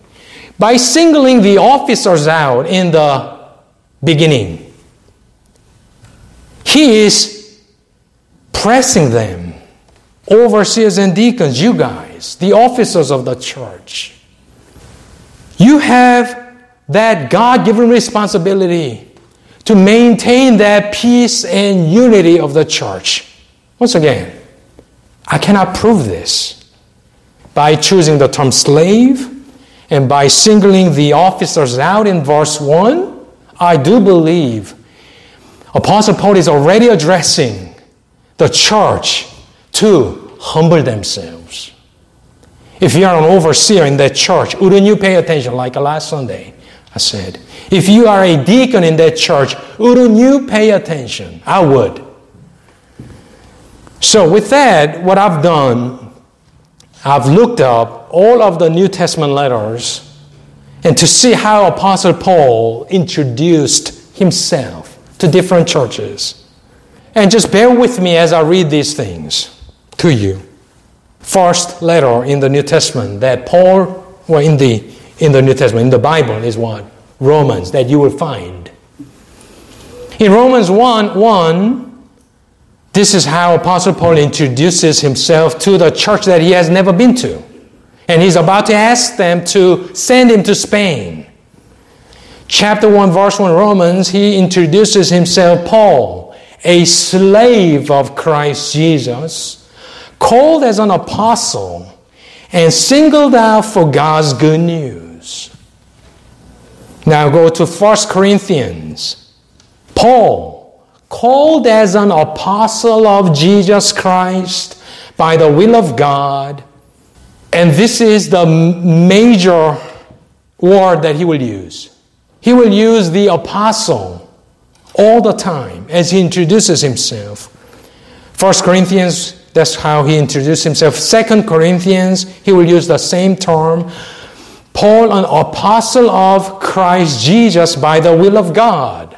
By 0.59 0.75
singling 0.75 1.41
the 1.41 1.57
officers 1.57 2.27
out 2.27 2.67
in 2.67 2.91
the 2.91 3.39
beginning, 4.03 4.73
he 6.65 7.05
is 7.05 7.61
pressing 8.51 9.11
them, 9.11 9.53
overseers 10.29 10.97
and 10.97 11.15
deacons, 11.15 11.61
you 11.61 11.73
guys, 11.73 12.35
the 12.35 12.51
officers 12.51 13.11
of 13.11 13.23
the 13.23 13.35
church. 13.35 14.15
You 15.57 15.77
have 15.79 16.42
that 16.89 17.29
God 17.29 17.65
given 17.65 17.89
responsibility 17.89 19.09
to 19.65 19.75
maintain 19.75 20.57
that 20.57 20.93
peace 20.93 21.45
and 21.45 21.91
unity 21.91 22.39
of 22.39 22.53
the 22.53 22.65
church. 22.65 23.33
Once 23.79 23.95
again, 23.95 24.39
I 25.27 25.37
cannot 25.37 25.75
prove 25.75 26.05
this 26.05 26.71
by 27.53 27.75
choosing 27.75 28.17
the 28.17 28.27
term 28.27 28.51
slave 28.51 29.29
and 29.89 30.09
by 30.09 30.27
singling 30.27 30.93
the 30.93 31.13
officers 31.13 31.77
out 31.77 32.07
in 32.07 32.23
verse 32.23 32.59
1. 32.59 33.25
I 33.59 33.77
do 33.77 33.99
believe 33.99 34.73
Apostle 35.73 36.15
Paul 36.15 36.37
is 36.37 36.47
already 36.47 36.89
addressing 36.89 37.75
the 38.37 38.47
church 38.47 39.27
to 39.73 40.37
humble 40.39 40.83
themselves. 40.83 41.71
If 42.79 42.95
you 42.95 43.05
are 43.05 43.17
an 43.17 43.23
overseer 43.23 43.85
in 43.85 43.97
that 43.97 44.15
church, 44.15 44.55
wouldn't 44.55 44.85
you 44.85 44.97
pay 44.97 45.15
attention 45.15 45.53
like 45.53 45.75
last 45.75 46.09
Sunday? 46.09 46.52
I 46.95 46.99
said, 46.99 47.39
if 47.71 47.89
you 47.89 48.07
are 48.07 48.23
a 48.23 48.43
deacon 48.43 48.83
in 48.83 48.95
that 48.97 49.17
church, 49.17 49.55
wouldn't 49.79 50.15
you 50.15 50.47
pay 50.47 50.71
attention? 50.71 51.41
I 51.45 51.65
would. 51.65 52.05
So, 53.99 54.31
with 54.31 54.49
that, 54.49 55.01
what 55.01 55.17
I've 55.17 55.41
done, 55.41 56.13
I've 57.03 57.25
looked 57.25 57.61
up 57.61 58.09
all 58.11 58.41
of 58.41 58.59
the 58.59 58.69
New 58.69 58.87
Testament 58.87 59.33
letters 59.33 60.09
and 60.83 60.97
to 60.97 61.07
see 61.07 61.31
how 61.31 61.67
Apostle 61.67 62.13
Paul 62.13 62.85
introduced 62.89 64.17
himself 64.17 64.99
to 65.19 65.27
different 65.27 65.67
churches. 65.67 66.45
And 67.15 67.31
just 67.31 67.51
bear 67.51 67.73
with 67.73 67.99
me 67.99 68.17
as 68.17 68.33
I 68.33 68.41
read 68.41 68.69
these 68.69 68.93
things 68.93 69.61
to 69.97 70.13
you. 70.13 70.41
First 71.19 71.81
letter 71.81 72.25
in 72.25 72.39
the 72.39 72.49
New 72.49 72.63
Testament 72.63 73.21
that 73.21 73.45
Paul, 73.45 74.17
well, 74.27 74.41
in 74.41 74.57
the 74.57 74.92
in 75.19 75.31
the 75.31 75.41
New 75.41 75.53
Testament, 75.53 75.85
in 75.85 75.89
the 75.89 75.99
Bible, 75.99 76.43
is 76.43 76.57
what? 76.57 76.85
Romans, 77.19 77.71
that 77.71 77.87
you 77.87 77.99
will 77.99 78.15
find. 78.17 78.71
In 80.19 80.31
Romans 80.31 80.69
1 80.69 81.19
1, 81.19 81.93
this 82.93 83.15
is 83.15 83.25
how 83.25 83.55
Apostle 83.55 83.93
Paul 83.93 84.17
introduces 84.17 85.01
himself 85.01 85.57
to 85.59 85.77
the 85.77 85.89
church 85.89 86.25
that 86.25 86.41
he 86.41 86.51
has 86.51 86.69
never 86.69 86.93
been 86.93 87.15
to. 87.15 87.41
And 88.07 88.21
he's 88.21 88.35
about 88.35 88.67
to 88.67 88.73
ask 88.73 89.17
them 89.17 89.43
to 89.45 89.93
send 89.95 90.29
him 90.29 90.43
to 90.43 90.53
Spain. 90.53 91.25
Chapter 92.47 92.87
1, 92.87 93.11
verse 93.11 93.39
1, 93.39 93.51
Romans, 93.51 94.09
he 94.09 94.37
introduces 94.37 95.09
himself, 95.09 95.65
Paul, 95.67 96.35
a 96.63 96.85
slave 96.85 97.89
of 97.89 98.15
Christ 98.15 98.73
Jesus, 98.73 99.71
called 100.19 100.63
as 100.63 100.77
an 100.77 100.91
apostle 100.91 101.91
and 102.51 102.71
singled 102.71 103.33
out 103.33 103.61
for 103.61 103.89
God's 103.89 104.33
good 104.33 104.59
news. 104.59 105.02
Now 107.05 107.29
go 107.29 107.49
to 107.49 107.65
1 107.65 107.97
Corinthians. 108.09 109.33
Paul, 109.95 110.83
called 111.09 111.67
as 111.67 111.95
an 111.95 112.11
apostle 112.11 113.05
of 113.05 113.35
Jesus 113.35 113.91
Christ 113.91 114.81
by 115.17 115.37
the 115.37 115.51
will 115.51 115.75
of 115.75 115.95
God, 115.95 116.63
and 117.51 117.71
this 117.71 118.01
is 118.01 118.29
the 118.29 118.45
major 118.45 119.77
word 120.59 121.01
that 121.03 121.15
he 121.15 121.25
will 121.25 121.41
use. 121.41 121.95
He 122.41 122.53
will 122.53 122.73
use 122.73 123.11
the 123.11 123.27
apostle 123.27 124.33
all 124.95 125.21
the 125.21 125.33
time 125.33 125.85
as 125.89 126.11
he 126.11 126.19
introduces 126.19 126.81
himself. 126.81 127.47
1 128.41 128.53
Corinthians 128.63 129.43
that's 129.53 129.75
how 129.75 130.03
he 130.03 130.17
introduced 130.17 130.63
himself. 130.63 130.95
Second 130.95 131.47
Corinthians, 131.47 132.23
he 132.37 132.51
will 132.51 132.65
use 132.65 132.87
the 132.87 132.97
same 132.97 133.35
term. 133.35 133.89
Paul, 134.73 135.11
an 135.13 135.25
apostle 135.25 136.09
of 136.09 136.59
Christ 136.59 137.23
Jesus 137.23 137.75
by 137.75 137.99
the 137.99 138.15
will 138.15 138.37
of 138.37 138.53
God. 138.53 139.17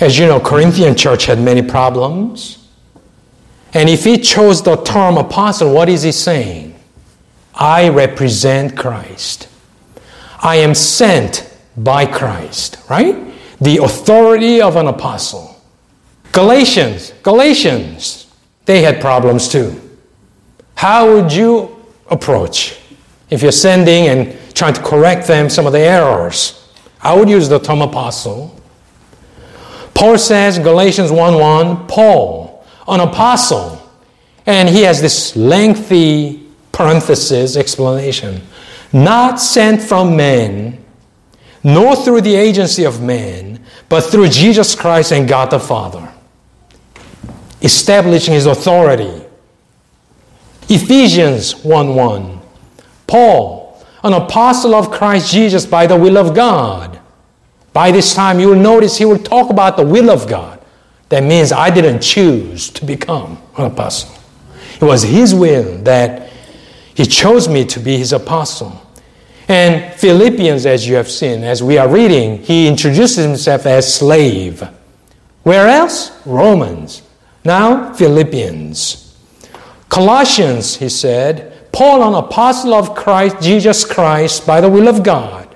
As 0.00 0.18
you 0.18 0.26
know, 0.26 0.40
Corinthian 0.40 0.96
church 0.96 1.26
had 1.26 1.38
many 1.38 1.62
problems. 1.62 2.66
And 3.74 3.88
if 3.88 4.04
he 4.04 4.18
chose 4.18 4.62
the 4.62 4.76
term 4.76 5.18
apostle, 5.18 5.72
what 5.72 5.88
is 5.88 6.02
he 6.02 6.12
saying? 6.12 6.74
I 7.54 7.88
represent 7.88 8.76
Christ. 8.76 9.48
I 10.40 10.56
am 10.56 10.74
sent 10.74 11.50
by 11.76 12.06
Christ, 12.06 12.78
right? 12.88 13.16
The 13.60 13.78
authority 13.78 14.60
of 14.60 14.76
an 14.76 14.86
apostle. 14.86 15.60
Galatians, 16.32 17.12
Galatians, 17.22 18.32
they 18.64 18.82
had 18.82 19.00
problems 19.00 19.48
too. 19.48 19.80
How 20.74 21.14
would 21.14 21.32
you 21.32 21.84
approach 22.08 22.80
if 23.34 23.42
you're 23.42 23.52
sending 23.52 24.06
and 24.06 24.36
trying 24.54 24.74
to 24.74 24.82
correct 24.82 25.26
them 25.26 25.50
some 25.50 25.66
of 25.66 25.72
the 25.72 25.80
errors? 25.80 26.72
I 27.00 27.14
would 27.14 27.28
use 27.28 27.48
the 27.48 27.58
term 27.58 27.82
apostle. 27.82 28.58
Paul 29.92 30.16
says, 30.18 30.58
Galatians 30.58 31.10
1 31.10 31.34
1, 31.34 31.86
Paul, 31.86 32.64
an 32.88 33.00
apostle. 33.00 33.80
And 34.46 34.68
he 34.68 34.82
has 34.82 35.00
this 35.00 35.36
lengthy 35.36 36.46
parenthesis 36.72 37.56
explanation. 37.56 38.42
Not 38.92 39.40
sent 39.40 39.82
from 39.82 40.16
men, 40.16 40.84
nor 41.62 41.96
through 41.96 42.22
the 42.22 42.34
agency 42.34 42.84
of 42.84 43.02
men, 43.02 43.64
but 43.88 44.02
through 44.02 44.28
Jesus 44.28 44.74
Christ 44.74 45.12
and 45.12 45.28
God 45.28 45.50
the 45.50 45.60
Father 45.60 46.10
establishing 47.64 48.34
his 48.34 48.44
authority. 48.46 49.24
Ephesians 50.68 51.64
1 51.64 51.94
1. 51.94 52.33
Paul, 53.06 53.84
an 54.02 54.12
apostle 54.12 54.74
of 54.74 54.90
Christ 54.90 55.32
Jesus 55.32 55.66
by 55.66 55.86
the 55.86 55.96
will 55.96 56.18
of 56.18 56.34
God. 56.34 57.00
By 57.72 57.90
this 57.90 58.14
time, 58.14 58.38
you 58.38 58.48
will 58.48 58.56
notice 58.56 58.96
he 58.96 59.04
will 59.04 59.18
talk 59.18 59.50
about 59.50 59.76
the 59.76 59.84
will 59.84 60.10
of 60.10 60.28
God. 60.28 60.60
That 61.08 61.22
means 61.22 61.52
I 61.52 61.70
didn't 61.70 62.00
choose 62.00 62.70
to 62.70 62.84
become 62.84 63.38
an 63.56 63.66
apostle. 63.66 64.14
It 64.80 64.84
was 64.84 65.02
his 65.02 65.34
will 65.34 65.78
that 65.84 66.30
he 66.94 67.04
chose 67.04 67.48
me 67.48 67.64
to 67.66 67.80
be 67.80 67.96
his 67.96 68.12
apostle. 68.12 68.80
And 69.48 69.92
Philippians, 69.94 70.64
as 70.66 70.86
you 70.88 70.94
have 70.94 71.10
seen, 71.10 71.42
as 71.42 71.62
we 71.62 71.76
are 71.76 71.88
reading, 71.88 72.38
he 72.42 72.66
introduces 72.66 73.24
himself 73.24 73.66
as 73.66 73.92
slave. 73.92 74.66
Where 75.42 75.68
else? 75.68 76.10
Romans. 76.24 77.02
Now, 77.44 77.92
Philippians. 77.92 79.16
Colossians, 79.88 80.76
he 80.76 80.88
said, 80.88 81.53
Paul, 81.74 82.06
an 82.06 82.14
apostle 82.14 82.72
of 82.72 82.94
Christ, 82.94 83.40
Jesus 83.40 83.84
Christ, 83.84 84.46
by 84.46 84.60
the 84.60 84.68
will 84.68 84.86
of 84.86 85.02
God. 85.02 85.54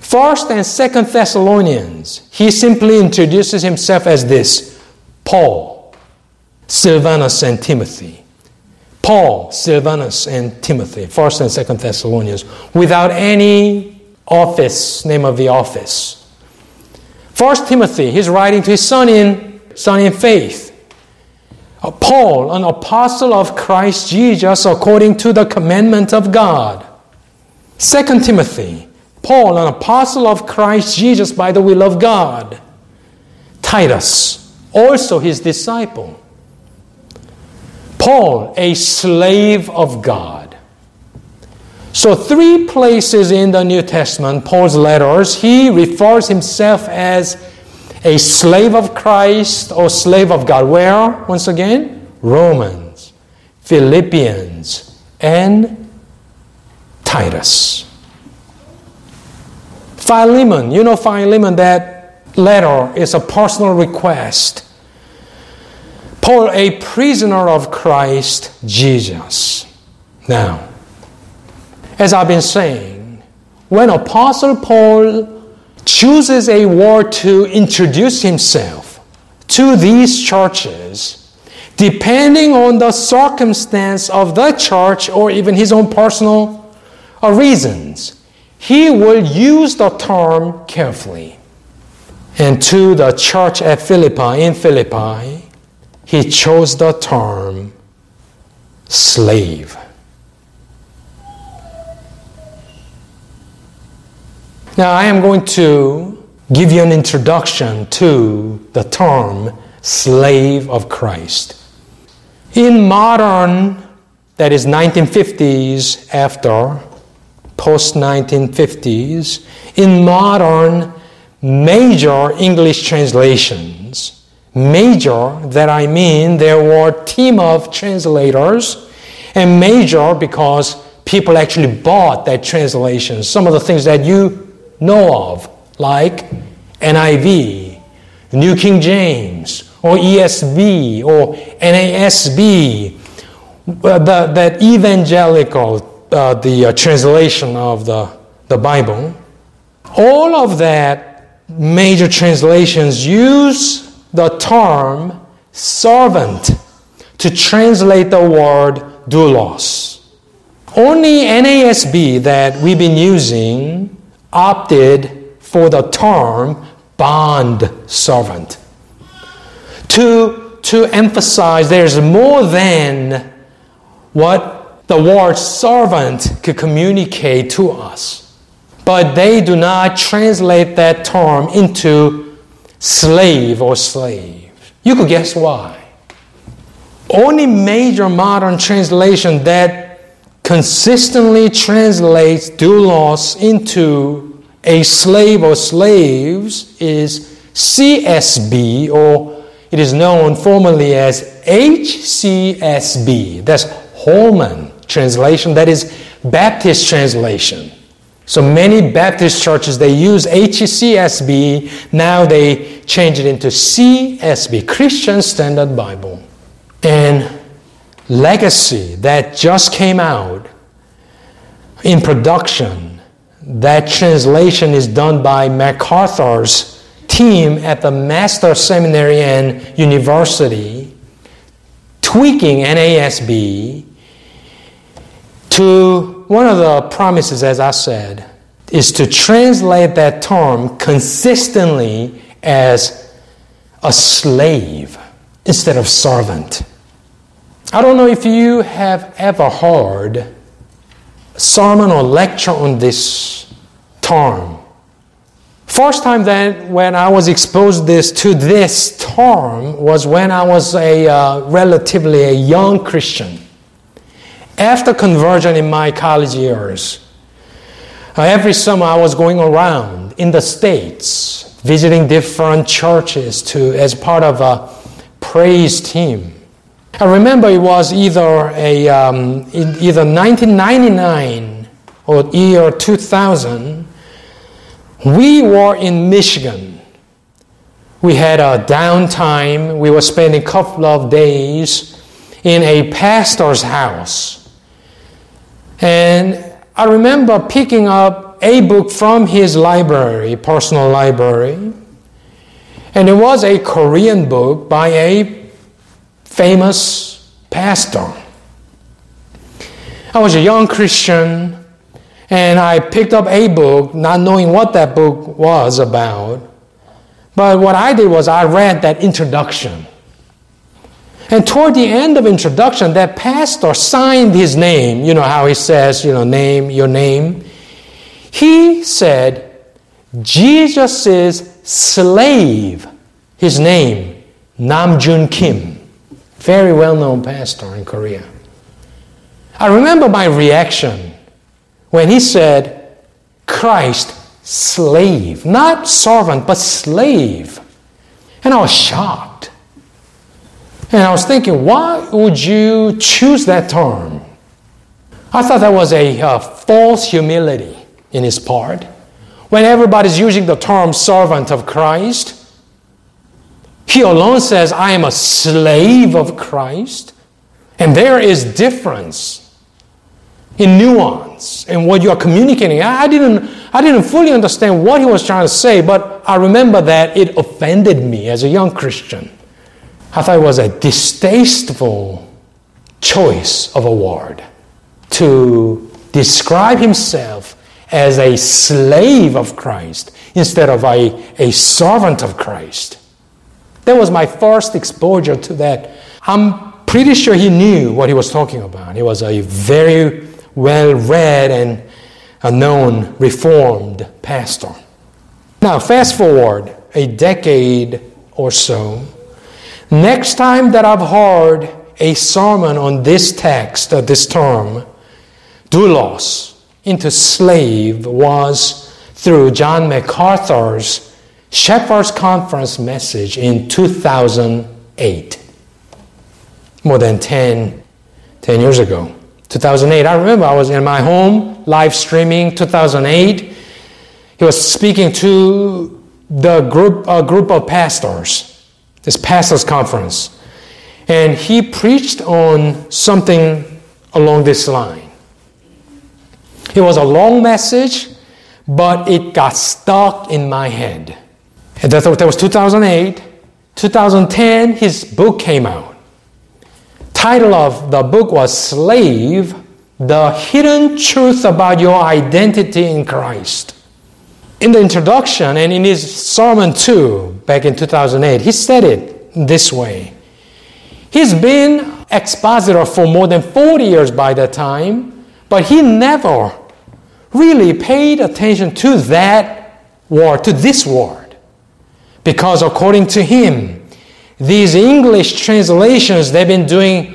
First 0.00 0.50
and 0.50 0.64
Second 0.64 1.08
Thessalonians, 1.08 2.26
he 2.32 2.50
simply 2.50 2.98
introduces 2.98 3.60
himself 3.62 4.06
as 4.06 4.24
this 4.24 4.82
Paul, 5.24 5.94
Silvanus, 6.66 7.42
and 7.42 7.62
Timothy. 7.62 8.24
Paul, 9.02 9.52
Silvanus, 9.52 10.26
and 10.26 10.62
Timothy, 10.62 11.04
First 11.04 11.42
and 11.42 11.50
Second 11.50 11.78
Thessalonians, 11.78 12.46
without 12.72 13.10
any 13.10 14.00
office, 14.26 15.04
name 15.04 15.26
of 15.26 15.36
the 15.36 15.48
office. 15.48 16.34
First 17.34 17.68
Timothy, 17.68 18.10
he's 18.10 18.30
writing 18.30 18.62
to 18.62 18.70
his 18.70 18.88
son 18.88 19.10
in 19.10 19.60
son 19.74 20.00
in 20.00 20.12
faith. 20.14 20.65
Paul, 21.90 22.52
an 22.54 22.64
apostle 22.64 23.32
of 23.32 23.54
Christ 23.54 24.10
Jesus 24.10 24.64
according 24.64 25.16
to 25.18 25.32
the 25.32 25.44
commandment 25.44 26.12
of 26.12 26.32
God. 26.32 26.86
Second 27.78 28.24
Timothy, 28.24 28.88
Paul, 29.22 29.58
an 29.58 29.68
apostle 29.68 30.26
of 30.26 30.46
Christ 30.46 30.96
Jesus 30.96 31.32
by 31.32 31.52
the 31.52 31.60
will 31.60 31.82
of 31.82 32.00
God. 32.00 32.60
Titus, 33.62 34.56
also 34.72 35.18
his 35.18 35.40
disciple. 35.40 36.20
Paul, 37.98 38.54
a 38.56 38.74
slave 38.74 39.68
of 39.70 40.02
God. 40.02 40.56
So, 41.92 42.14
three 42.14 42.66
places 42.66 43.30
in 43.30 43.52
the 43.52 43.64
New 43.64 43.82
Testament, 43.82 44.44
Paul's 44.44 44.76
letters, 44.76 45.34
he 45.34 45.70
refers 45.70 46.28
himself 46.28 46.88
as 46.88 47.55
a 48.06 48.18
slave 48.18 48.76
of 48.76 48.94
Christ 48.94 49.72
or 49.72 49.90
slave 49.90 50.30
of 50.30 50.46
God. 50.46 50.68
Where, 50.68 51.24
once 51.24 51.48
again? 51.48 52.06
Romans, 52.22 53.12
Philippians, 53.62 55.02
and 55.20 55.90
Titus. 57.02 57.90
Philemon, 59.96 60.70
you 60.70 60.84
know 60.84 60.94
Philemon, 60.94 61.56
that 61.56 62.22
letter 62.36 62.96
is 62.96 63.12
a 63.14 63.18
personal 63.18 63.74
request. 63.74 64.64
Paul, 66.20 66.52
a 66.52 66.78
prisoner 66.78 67.48
of 67.48 67.72
Christ 67.72 68.52
Jesus. 68.64 69.66
Now, 70.28 70.68
as 71.98 72.12
I've 72.12 72.28
been 72.28 72.42
saying, 72.42 73.20
when 73.68 73.90
Apostle 73.90 74.54
Paul 74.54 75.35
chooses 75.86 76.48
a 76.48 76.66
word 76.66 77.12
to 77.12 77.46
introduce 77.46 78.20
himself 78.20 79.00
to 79.48 79.76
these 79.76 80.22
churches, 80.22 81.36
depending 81.76 82.52
on 82.52 82.78
the 82.78 82.90
circumstance 82.90 84.10
of 84.10 84.34
the 84.34 84.52
church 84.52 85.08
or 85.08 85.30
even 85.30 85.54
his 85.54 85.72
own 85.72 85.88
personal 85.88 86.74
uh, 87.22 87.30
reasons, 87.30 88.20
he 88.58 88.90
will 88.90 89.24
use 89.24 89.76
the 89.76 89.90
term 89.90 90.66
carefully. 90.66 91.38
And 92.38 92.60
to 92.62 92.94
the 92.94 93.12
church 93.12 93.62
at 93.62 93.80
Philippi, 93.80 94.42
in 94.42 94.54
Philippi, 94.54 95.48
he 96.04 96.28
chose 96.28 96.76
the 96.76 96.92
term 96.92 97.72
slave. 98.88 99.76
Now, 104.78 104.92
I 104.92 105.04
am 105.04 105.22
going 105.22 105.42
to 105.56 106.22
give 106.52 106.70
you 106.70 106.82
an 106.82 106.92
introduction 106.92 107.86
to 107.86 108.68
the 108.74 108.84
term 108.84 109.58
slave 109.80 110.68
of 110.68 110.90
Christ. 110.90 111.64
In 112.52 112.86
modern, 112.86 113.82
that 114.36 114.52
is 114.52 114.66
1950s 114.66 116.12
after, 116.12 116.78
post 117.56 117.94
1950s, 117.94 119.46
in 119.76 120.04
modern 120.04 120.92
major 121.40 122.32
English 122.32 122.86
translations, 122.86 124.26
major 124.54 125.40
that 125.48 125.70
I 125.70 125.86
mean 125.86 126.36
there 126.36 126.62
were 126.62 126.90
a 126.90 127.04
team 127.06 127.40
of 127.40 127.72
translators, 127.72 128.92
and 129.34 129.58
major 129.58 130.14
because 130.14 130.76
people 131.06 131.38
actually 131.38 131.80
bought 131.80 132.26
that 132.26 132.42
translation. 132.42 133.22
Some 133.22 133.46
of 133.46 133.54
the 133.54 133.60
things 133.60 133.86
that 133.86 134.04
you 134.04 134.45
know 134.80 135.32
of, 135.32 135.48
like 135.78 136.30
NIV, 136.80 137.82
New 138.32 138.56
King 138.56 138.80
James, 138.80 139.72
or 139.82 139.96
ESV, 139.96 141.04
or 141.04 141.34
NASB, 141.34 142.98
uh, 143.68 143.98
the, 143.98 144.32
that 144.32 144.62
evangelical, 144.62 146.06
uh, 146.12 146.34
the 146.34 146.66
uh, 146.66 146.72
translation 146.72 147.56
of 147.56 147.86
the, 147.86 148.18
the 148.48 148.58
Bible. 148.58 149.14
All 149.96 150.34
of 150.34 150.58
that 150.58 151.40
major 151.48 152.08
translations 152.08 153.06
use 153.06 154.04
the 154.12 154.28
term 154.38 155.20
servant 155.52 156.50
to 157.18 157.30
translate 157.30 158.10
the 158.10 158.20
word 158.20 158.74
doulos. 159.08 160.04
Only 160.76 161.22
NASB 161.22 162.22
that 162.22 162.60
we've 162.60 162.78
been 162.78 162.96
using 162.96 163.95
opted 164.36 165.34
for 165.40 165.70
the 165.70 165.82
term 165.90 166.66
bond 166.98 167.70
servant 167.86 168.58
to, 169.88 170.58
to 170.62 170.84
emphasize 170.86 171.70
there's 171.70 171.98
more 171.98 172.44
than 172.44 173.32
what 174.12 174.86
the 174.88 175.02
word 175.02 175.36
servant 175.36 176.38
could 176.42 176.58
communicate 176.58 177.50
to 177.50 177.70
us. 177.70 178.36
But 178.84 179.14
they 179.14 179.40
do 179.40 179.56
not 179.56 179.96
translate 179.96 180.76
that 180.76 181.04
term 181.04 181.48
into 181.48 182.38
slave 182.78 183.60
or 183.62 183.74
slave. 183.74 184.52
You 184.84 184.94
could 184.94 185.08
guess 185.08 185.34
why. 185.34 185.82
Only 187.10 187.46
major 187.46 188.08
modern 188.08 188.58
translation 188.58 189.42
that 189.44 189.86
consistently 190.42 191.50
translates 191.50 192.50
doulos 192.50 193.40
into 193.40 194.25
a 194.66 194.82
slave 194.82 195.42
or 195.42 195.56
slaves 195.56 196.76
is 196.80 197.40
CSB, 197.54 198.90
or 198.90 199.44
it 199.70 199.78
is 199.78 199.92
known 199.92 200.36
formally 200.36 200.94
as 200.94 201.40
HCSB. 201.46 203.44
That's 203.44 203.64
Holman 203.94 204.72
translation, 204.86 205.54
that 205.54 205.68
is 205.68 205.92
Baptist 206.24 206.88
translation. 206.88 207.70
So 208.26 208.42
many 208.42 208.92
Baptist 208.92 209.42
churches 209.42 209.78
they 209.78 209.92
use 209.92 210.26
HCSB, 210.26 211.92
now 211.92 212.26
they 212.26 212.80
change 212.82 213.20
it 213.20 213.26
into 213.26 213.46
CSB, 213.48 214.66
Christian 214.66 215.22
Standard 215.22 215.76
Bible. 215.76 216.20
And 216.82 217.40
Legacy 218.08 218.94
that 218.96 219.36
just 219.36 219.72
came 219.72 219.98
out 219.98 220.46
in 221.82 222.00
production, 222.00 222.95
that 223.46 223.88
translation 223.88 224.70
is 224.72 224.88
done 224.88 225.22
by 225.22 225.48
MacArthur's 225.48 226.84
team 227.06 227.58
at 227.58 227.80
the 227.80 227.90
Master 227.90 228.54
Seminary 228.54 229.20
and 229.20 229.78
University, 229.78 230.92
tweaking 232.02 232.64
NASB 232.64 233.84
to 235.50 236.24
one 236.26 236.46
of 236.46 236.58
the 236.58 236.82
promises, 236.90 237.42
as 237.42 237.60
I 237.60 237.70
said, 237.70 238.28
is 238.72 238.90
to 238.92 239.06
translate 239.06 239.94
that 239.94 240.22
term 240.22 240.76
consistently 240.76 242.20
as 242.42 243.14
a 243.82 243.92
slave 243.92 244.98
instead 245.44 245.76
of 245.76 245.86
servant. 245.86 246.62
I 247.72 247.80
don't 247.80 247.96
know 247.96 248.08
if 248.08 248.24
you 248.24 248.62
have 248.62 249.14
ever 249.18 249.48
heard 249.48 250.35
sermon 251.36 251.90
or 251.90 252.02
lecture 252.02 252.50
on 252.50 252.78
this 252.78 253.52
term. 254.00 254.58
First 255.66 256.04
time 256.04 256.22
then 256.22 256.72
when 256.72 256.94
I 256.94 257.08
was 257.08 257.28
exposed 257.28 257.86
this 257.86 258.12
to 258.22 258.34
this 258.34 258.96
term 258.98 259.76
was 259.76 260.06
when 260.06 260.30
I 260.30 260.42
was 260.44 260.74
a 260.74 261.08
uh, 261.08 261.40
relatively 261.48 262.22
a 262.22 262.32
young 262.32 262.84
Christian. 262.84 263.40
After 264.56 264.94
conversion 264.94 265.56
in 265.56 265.68
my 265.68 265.90
college 265.90 266.34
years, 266.34 267.06
uh, 268.16 268.22
every 268.22 268.54
summer 268.54 268.86
I 268.86 268.96
was 268.96 269.14
going 269.14 269.38
around 269.38 270.14
in 270.16 270.30
the 270.30 270.40
States, 270.40 271.60
visiting 271.60 272.08
different 272.08 272.66
churches 272.66 273.42
to, 273.42 273.78
as 273.78 273.94
part 273.94 274.22
of 274.22 274.40
a 274.40 274.72
praise 275.20 275.80
team. 275.80 276.35
I 276.98 277.04
remember 277.04 277.50
it 277.50 277.58
was 277.58 277.92
either, 277.92 278.50
a, 278.54 278.88
um, 278.88 279.46
either 279.52 280.02
1999 280.02 281.68
or 282.06 282.24
year 282.32 282.70
2000. 282.70 283.86
We 285.04 285.42
were 285.42 285.76
in 285.76 286.08
Michigan. 286.08 286.80
We 288.00 288.14
had 288.14 288.40
a 288.40 288.64
downtime. 288.66 289.78
We 289.78 289.90
were 289.90 290.00
spending 290.00 290.40
a 290.40 290.44
couple 290.44 290.86
of 290.86 291.10
days 291.10 292.02
in 292.44 292.62
a 292.62 292.90
pastor's 292.90 293.60
house. 293.60 294.48
And 295.82 296.50
I 296.74 296.84
remember 296.84 297.38
picking 297.40 297.88
up 297.88 298.38
a 298.40 298.62
book 298.62 298.90
from 298.90 299.26
his 299.26 299.54
library, 299.54 300.34
personal 300.36 300.88
library. 300.88 301.74
And 302.94 303.08
it 303.10 303.14
was 303.14 303.44
a 303.44 303.58
Korean 303.58 304.30
book 304.30 304.70
by 304.70 304.88
a 304.88 305.35
famous 306.36 307.34
pastor. 307.48 308.12
I 310.12 310.18
was 310.18 310.34
a 310.34 310.40
young 310.40 310.66
Christian 310.66 311.64
and 312.28 312.58
I 312.58 312.78
picked 312.78 313.14
up 313.14 313.26
a 313.26 313.48
book, 313.48 313.94
not 313.94 314.20
knowing 314.20 314.50
what 314.50 314.74
that 314.74 314.94
book 314.94 315.38
was 315.38 315.78
about. 315.78 316.42
But 317.34 317.58
what 317.58 317.74
I 317.74 317.94
did 317.94 318.10
was 318.10 318.28
I 318.28 318.44
read 318.44 318.82
that 318.82 319.02
introduction. 319.02 319.86
And 321.30 321.46
toward 321.46 321.74
the 321.74 321.86
end 321.86 322.18
of 322.18 322.26
introduction, 322.26 322.92
that 322.92 323.16
pastor 323.16 323.72
signed 323.72 324.34
his 324.34 324.56
name. 324.56 325.06
You 325.06 325.14
know 325.14 325.22
how 325.22 325.46
he 325.46 325.54
says, 325.54 326.04
you 326.04 326.12
know, 326.12 326.24
name, 326.24 326.70
your 326.70 326.86
name. 326.86 327.44
He 328.30 328.84
said, 328.84 329.64
Jesus' 330.20 331.60
slave, 331.62 332.86
his 333.38 333.58
name, 333.58 334.22
Namjoon 334.58 335.30
Kim. 335.30 335.75
Very 336.46 336.72
well 336.72 336.94
known 336.94 337.24
pastor 337.24 337.74
in 337.74 337.84
Korea. 337.84 338.22
I 339.58 339.66
remember 339.66 340.08
my 340.08 340.26
reaction 340.26 341.12
when 341.90 342.08
he 342.08 342.20
said, 342.20 342.98
Christ, 343.46 344.14
slave. 344.46 345.44
Not 345.44 345.88
servant, 345.88 346.46
but 346.46 346.54
slave. 346.54 347.58
And 348.44 348.54
I 348.54 348.60
was 348.60 348.72
shocked. 348.72 349.50
And 350.92 351.02
I 351.02 351.10
was 351.10 351.24
thinking, 351.24 351.64
why 351.64 352.08
would 352.10 352.40
you 352.40 352.96
choose 353.00 353.44
that 353.46 353.68
term? 353.68 354.20
I 355.32 355.42
thought 355.42 355.62
that 355.62 355.72
was 355.72 355.92
a 355.92 356.38
false 356.64 357.10
humility 357.10 357.76
in 358.12 358.22
his 358.22 358.38
part. 358.38 358.84
When 359.48 359.64
everybody's 359.64 360.16
using 360.16 360.46
the 360.46 360.54
term 360.54 360.92
servant 360.92 361.50
of 361.50 361.66
Christ, 361.66 362.35
he 363.86 364.02
alone 364.02 364.40
says, 364.40 364.72
I 364.72 364.92
am 364.92 365.04
a 365.04 365.10
slave 365.10 366.14
of 366.14 366.36
Christ. 366.36 367.14
And 367.78 367.94
there 367.94 368.18
is 368.18 368.44
difference 368.54 369.42
in 370.58 370.78
nuance 370.78 371.66
in 371.66 371.84
what 371.84 372.02
you 372.02 372.10
are 372.10 372.16
communicating. 372.16 372.82
I 372.82 373.06
didn't, 373.06 373.48
I 373.72 373.82
didn't 373.82 374.04
fully 374.04 374.32
understand 374.32 374.84
what 374.84 375.00
he 375.00 375.06
was 375.06 375.24
trying 375.24 375.44
to 375.44 375.48
say, 375.48 375.82
but 375.82 376.22
I 376.26 376.36
remember 376.36 376.80
that 376.80 377.16
it 377.16 377.36
offended 377.36 378.02
me 378.02 378.28
as 378.28 378.42
a 378.42 378.48
young 378.48 378.74
Christian. 378.74 379.30
I 380.12 380.22
thought 380.22 380.36
it 380.36 380.42
was 380.42 380.58
a 380.58 380.80
distasteful 380.80 382.26
choice 383.00 383.74
of 383.76 383.84
a 383.84 383.94
word 383.94 384.42
to 385.10 385.90
describe 386.12 386.78
himself 386.78 387.52
as 387.92 388.18
a 388.18 388.36
slave 388.36 389.36
of 389.36 389.54
Christ 389.54 390.16
instead 390.34 390.70
of 390.70 390.84
a, 390.84 391.22
a 391.38 391.50
servant 391.52 392.22
of 392.22 392.36
Christ. 392.36 392.98
That 393.86 393.96
was 393.96 394.10
my 394.10 394.26
first 394.26 394.74
exposure 394.74 395.36
to 395.36 395.54
that. 395.54 395.90
I'm 396.22 396.72
pretty 396.86 397.14
sure 397.14 397.34
he 397.34 397.48
knew 397.48 397.92
what 397.92 398.08
he 398.08 398.14
was 398.14 398.30
talking 398.30 398.62
about. 398.62 398.96
He 398.96 399.02
was 399.02 399.22
a 399.22 399.40
very 399.42 400.26
well 400.56 400.94
read 400.94 401.50
and 401.52 401.82
a 402.42 402.50
known 402.50 403.14
reformed 403.18 404.06
pastor. 404.22 404.74
Now, 405.62 405.78
fast 405.78 406.18
forward 406.18 406.76
a 406.94 407.06
decade 407.06 408.00
or 408.32 408.50
so. 408.50 409.06
Next 409.90 410.34
time 410.34 410.72
that 410.72 410.84
I've 410.84 411.08
heard 411.08 411.70
a 411.98 412.14
sermon 412.14 412.76
on 412.76 413.04
this 413.04 413.32
text, 413.32 413.92
uh, 413.94 414.00
this 414.00 414.26
term, 414.26 414.84
doulos, 415.70 416.60
into 416.82 417.10
slave, 417.10 418.04
was 418.04 418.92
through 419.14 419.52
John 419.52 419.88
MacArthur's 419.88 421.15
Shepherd's 421.50 422.10
Conference 422.10 422.78
message 422.78 423.38
in 423.38 423.68
2008, 423.68 425.42
more 426.84 426.98
than 426.98 427.18
10, 427.18 427.82
10 428.42 428.60
years 428.60 428.78
ago. 428.78 429.14
2008. 429.48 430.06
I 430.06 430.16
remember 430.16 430.44
I 430.44 430.54
was 430.54 430.70
in 430.70 430.82
my 430.82 431.00
home 431.00 431.62
live 431.66 431.94
streaming 431.94 432.54
2008. 432.54 433.52
He 434.38 434.44
was 434.44 434.60
speaking 434.60 435.12
to 435.14 436.02
the 436.28 436.62
group, 436.62 437.06
a 437.08 437.22
group 437.22 437.50
of 437.50 437.66
pastors, 437.66 438.68
this 439.02 439.16
pastors 439.16 439.64
conference. 439.64 440.38
And 441.08 441.36
he 441.36 441.62
preached 441.62 442.20
on 442.22 442.90
something 442.90 443.80
along 444.12 444.44
this 444.44 444.66
line. 444.66 445.10
It 446.74 446.80
was 446.80 446.96
a 446.96 447.04
long 447.04 447.42
message, 447.42 448.08
but 448.66 449.08
it 449.08 449.32
got 449.32 449.56
stuck 449.56 450.30
in 450.30 450.48
my 450.48 450.68
head. 450.68 451.16
And 451.82 451.92
that, 451.92 452.26
was 452.26 452.36
2008. 452.36 453.22
2010, 453.74 454.72
his 454.72 455.04
book 455.04 455.38
came 455.38 455.66
out. 455.66 455.94
Title 457.12 457.54
of 457.54 457.90
the 457.90 458.02
book 458.02 458.32
was 458.32 458.56
Slave, 458.56 459.54
the 459.98 460.30
Hidden 460.32 460.96
Truth 460.96 461.44
About 461.44 461.80
Your 461.80 462.02
Identity 462.02 462.84
in 462.84 463.04
Christ. 463.04 463.74
In 464.60 464.72
the 464.72 464.80
introduction 464.80 465.58
and 465.58 465.72
in 465.72 465.84
his 465.84 466.14
sermon 466.24 466.72
too, 466.72 467.40
back 467.44 467.66
in 467.66 467.76
2008, 467.76 468.40
he 468.40 468.52
said 468.52 468.84
it 468.84 469.32
this 469.34 469.72
way. 469.72 470.14
He's 471.10 471.34
been 471.34 471.92
expositor 472.10 472.86
for 472.86 473.06
more 473.06 473.28
than 473.28 473.42
40 473.42 473.84
years 473.84 474.10
by 474.10 474.32
that 474.34 474.52
time, 474.52 475.26
but 475.48 475.64
he 475.64 475.82
never 475.82 476.56
really 477.32 477.74
paid 477.74 478.20
attention 478.20 478.74
to 478.76 478.96
that 478.96 479.82
war, 480.08 480.38
to 480.38 480.52
this 480.52 480.86
word. 480.86 481.25
Because 482.26 482.60
according 482.60 483.06
to 483.14 483.22
him, 483.22 483.86
these 484.36 484.74
English 484.74 485.40
translations, 485.44 486.32
they've 486.32 486.44
been 486.44 486.66
doing 486.66 487.12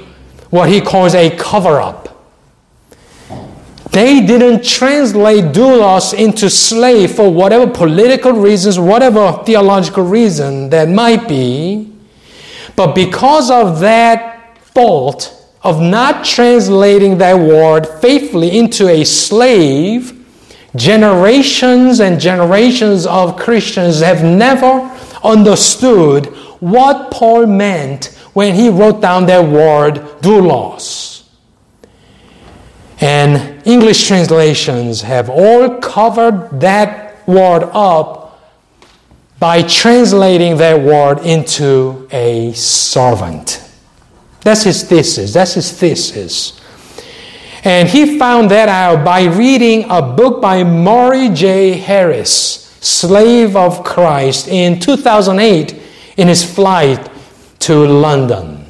what 0.52 0.70
he 0.70 0.80
calls 0.80 1.14
a 1.14 1.36
cover 1.36 1.82
up. 1.82 2.08
They 3.92 4.26
didn't 4.26 4.64
translate 4.64 5.54
doulos 5.54 6.14
into 6.14 6.50
slave 6.50 7.12
for 7.12 7.30
whatever 7.30 7.70
political 7.70 8.32
reasons, 8.32 8.80
whatever 8.80 9.44
theological 9.46 10.06
reason 10.06 10.70
that 10.70 10.88
might 10.88 11.28
be. 11.28 11.92
But 12.78 12.96
because 12.96 13.52
of 13.52 13.82
that 13.82 14.58
fault 14.60 15.46
of 15.62 15.82
not 15.82 16.24
translating 16.24 17.18
that 17.18 17.38
word 17.38 17.86
faithfully 18.00 18.58
into 18.58 18.88
a 18.88 19.04
slave, 19.04 20.21
generations 20.76 22.00
and 22.00 22.20
generations 22.20 23.06
of 23.06 23.38
Christians 23.38 24.00
have 24.00 24.24
never 24.24 24.82
understood 25.24 26.28
what 26.60 27.12
Paul 27.12 27.46
meant 27.48 28.06
when 28.34 28.56
he 28.56 28.70
wrote 28.70 29.02
down 29.02 29.26
that 29.26 29.44
word 29.44 29.96
doulos. 30.22 31.24
And 33.00 33.66
English 33.68 34.08
translations 34.08 35.02
have 35.02 35.30
all 35.30 35.80
covered 35.80 36.62
that 36.62 37.28
word 37.28 37.64
up 37.74 38.40
by 39.40 39.64
translating 39.64 40.58
that 40.58 40.80
word 40.80 41.20
into 41.26 42.08
a 42.12 42.54
servant. 42.54 43.68
That's 44.42 44.64
his 44.64 44.84
thesis. 44.84 45.34
That's 45.34 45.54
his 45.56 45.72
thesis. 45.72 46.61
And 47.64 47.88
he 47.88 48.18
found 48.18 48.50
that 48.50 48.70
out 48.70 49.06
by 49.06 49.26
reading 49.26 49.86
a 49.90 50.02
book 50.02 50.42
by 50.42 50.64
Murray 50.64 51.30
J. 51.30 51.74
Harris, 51.74 52.32
Slave 52.82 53.56
of 53.56 53.84
Christ, 53.84 54.48
in 54.48 54.80
2008 54.80 55.80
in 56.18 56.28
his 56.28 56.44
flight 56.44 57.12
to 57.60 57.86
London. 57.86 58.66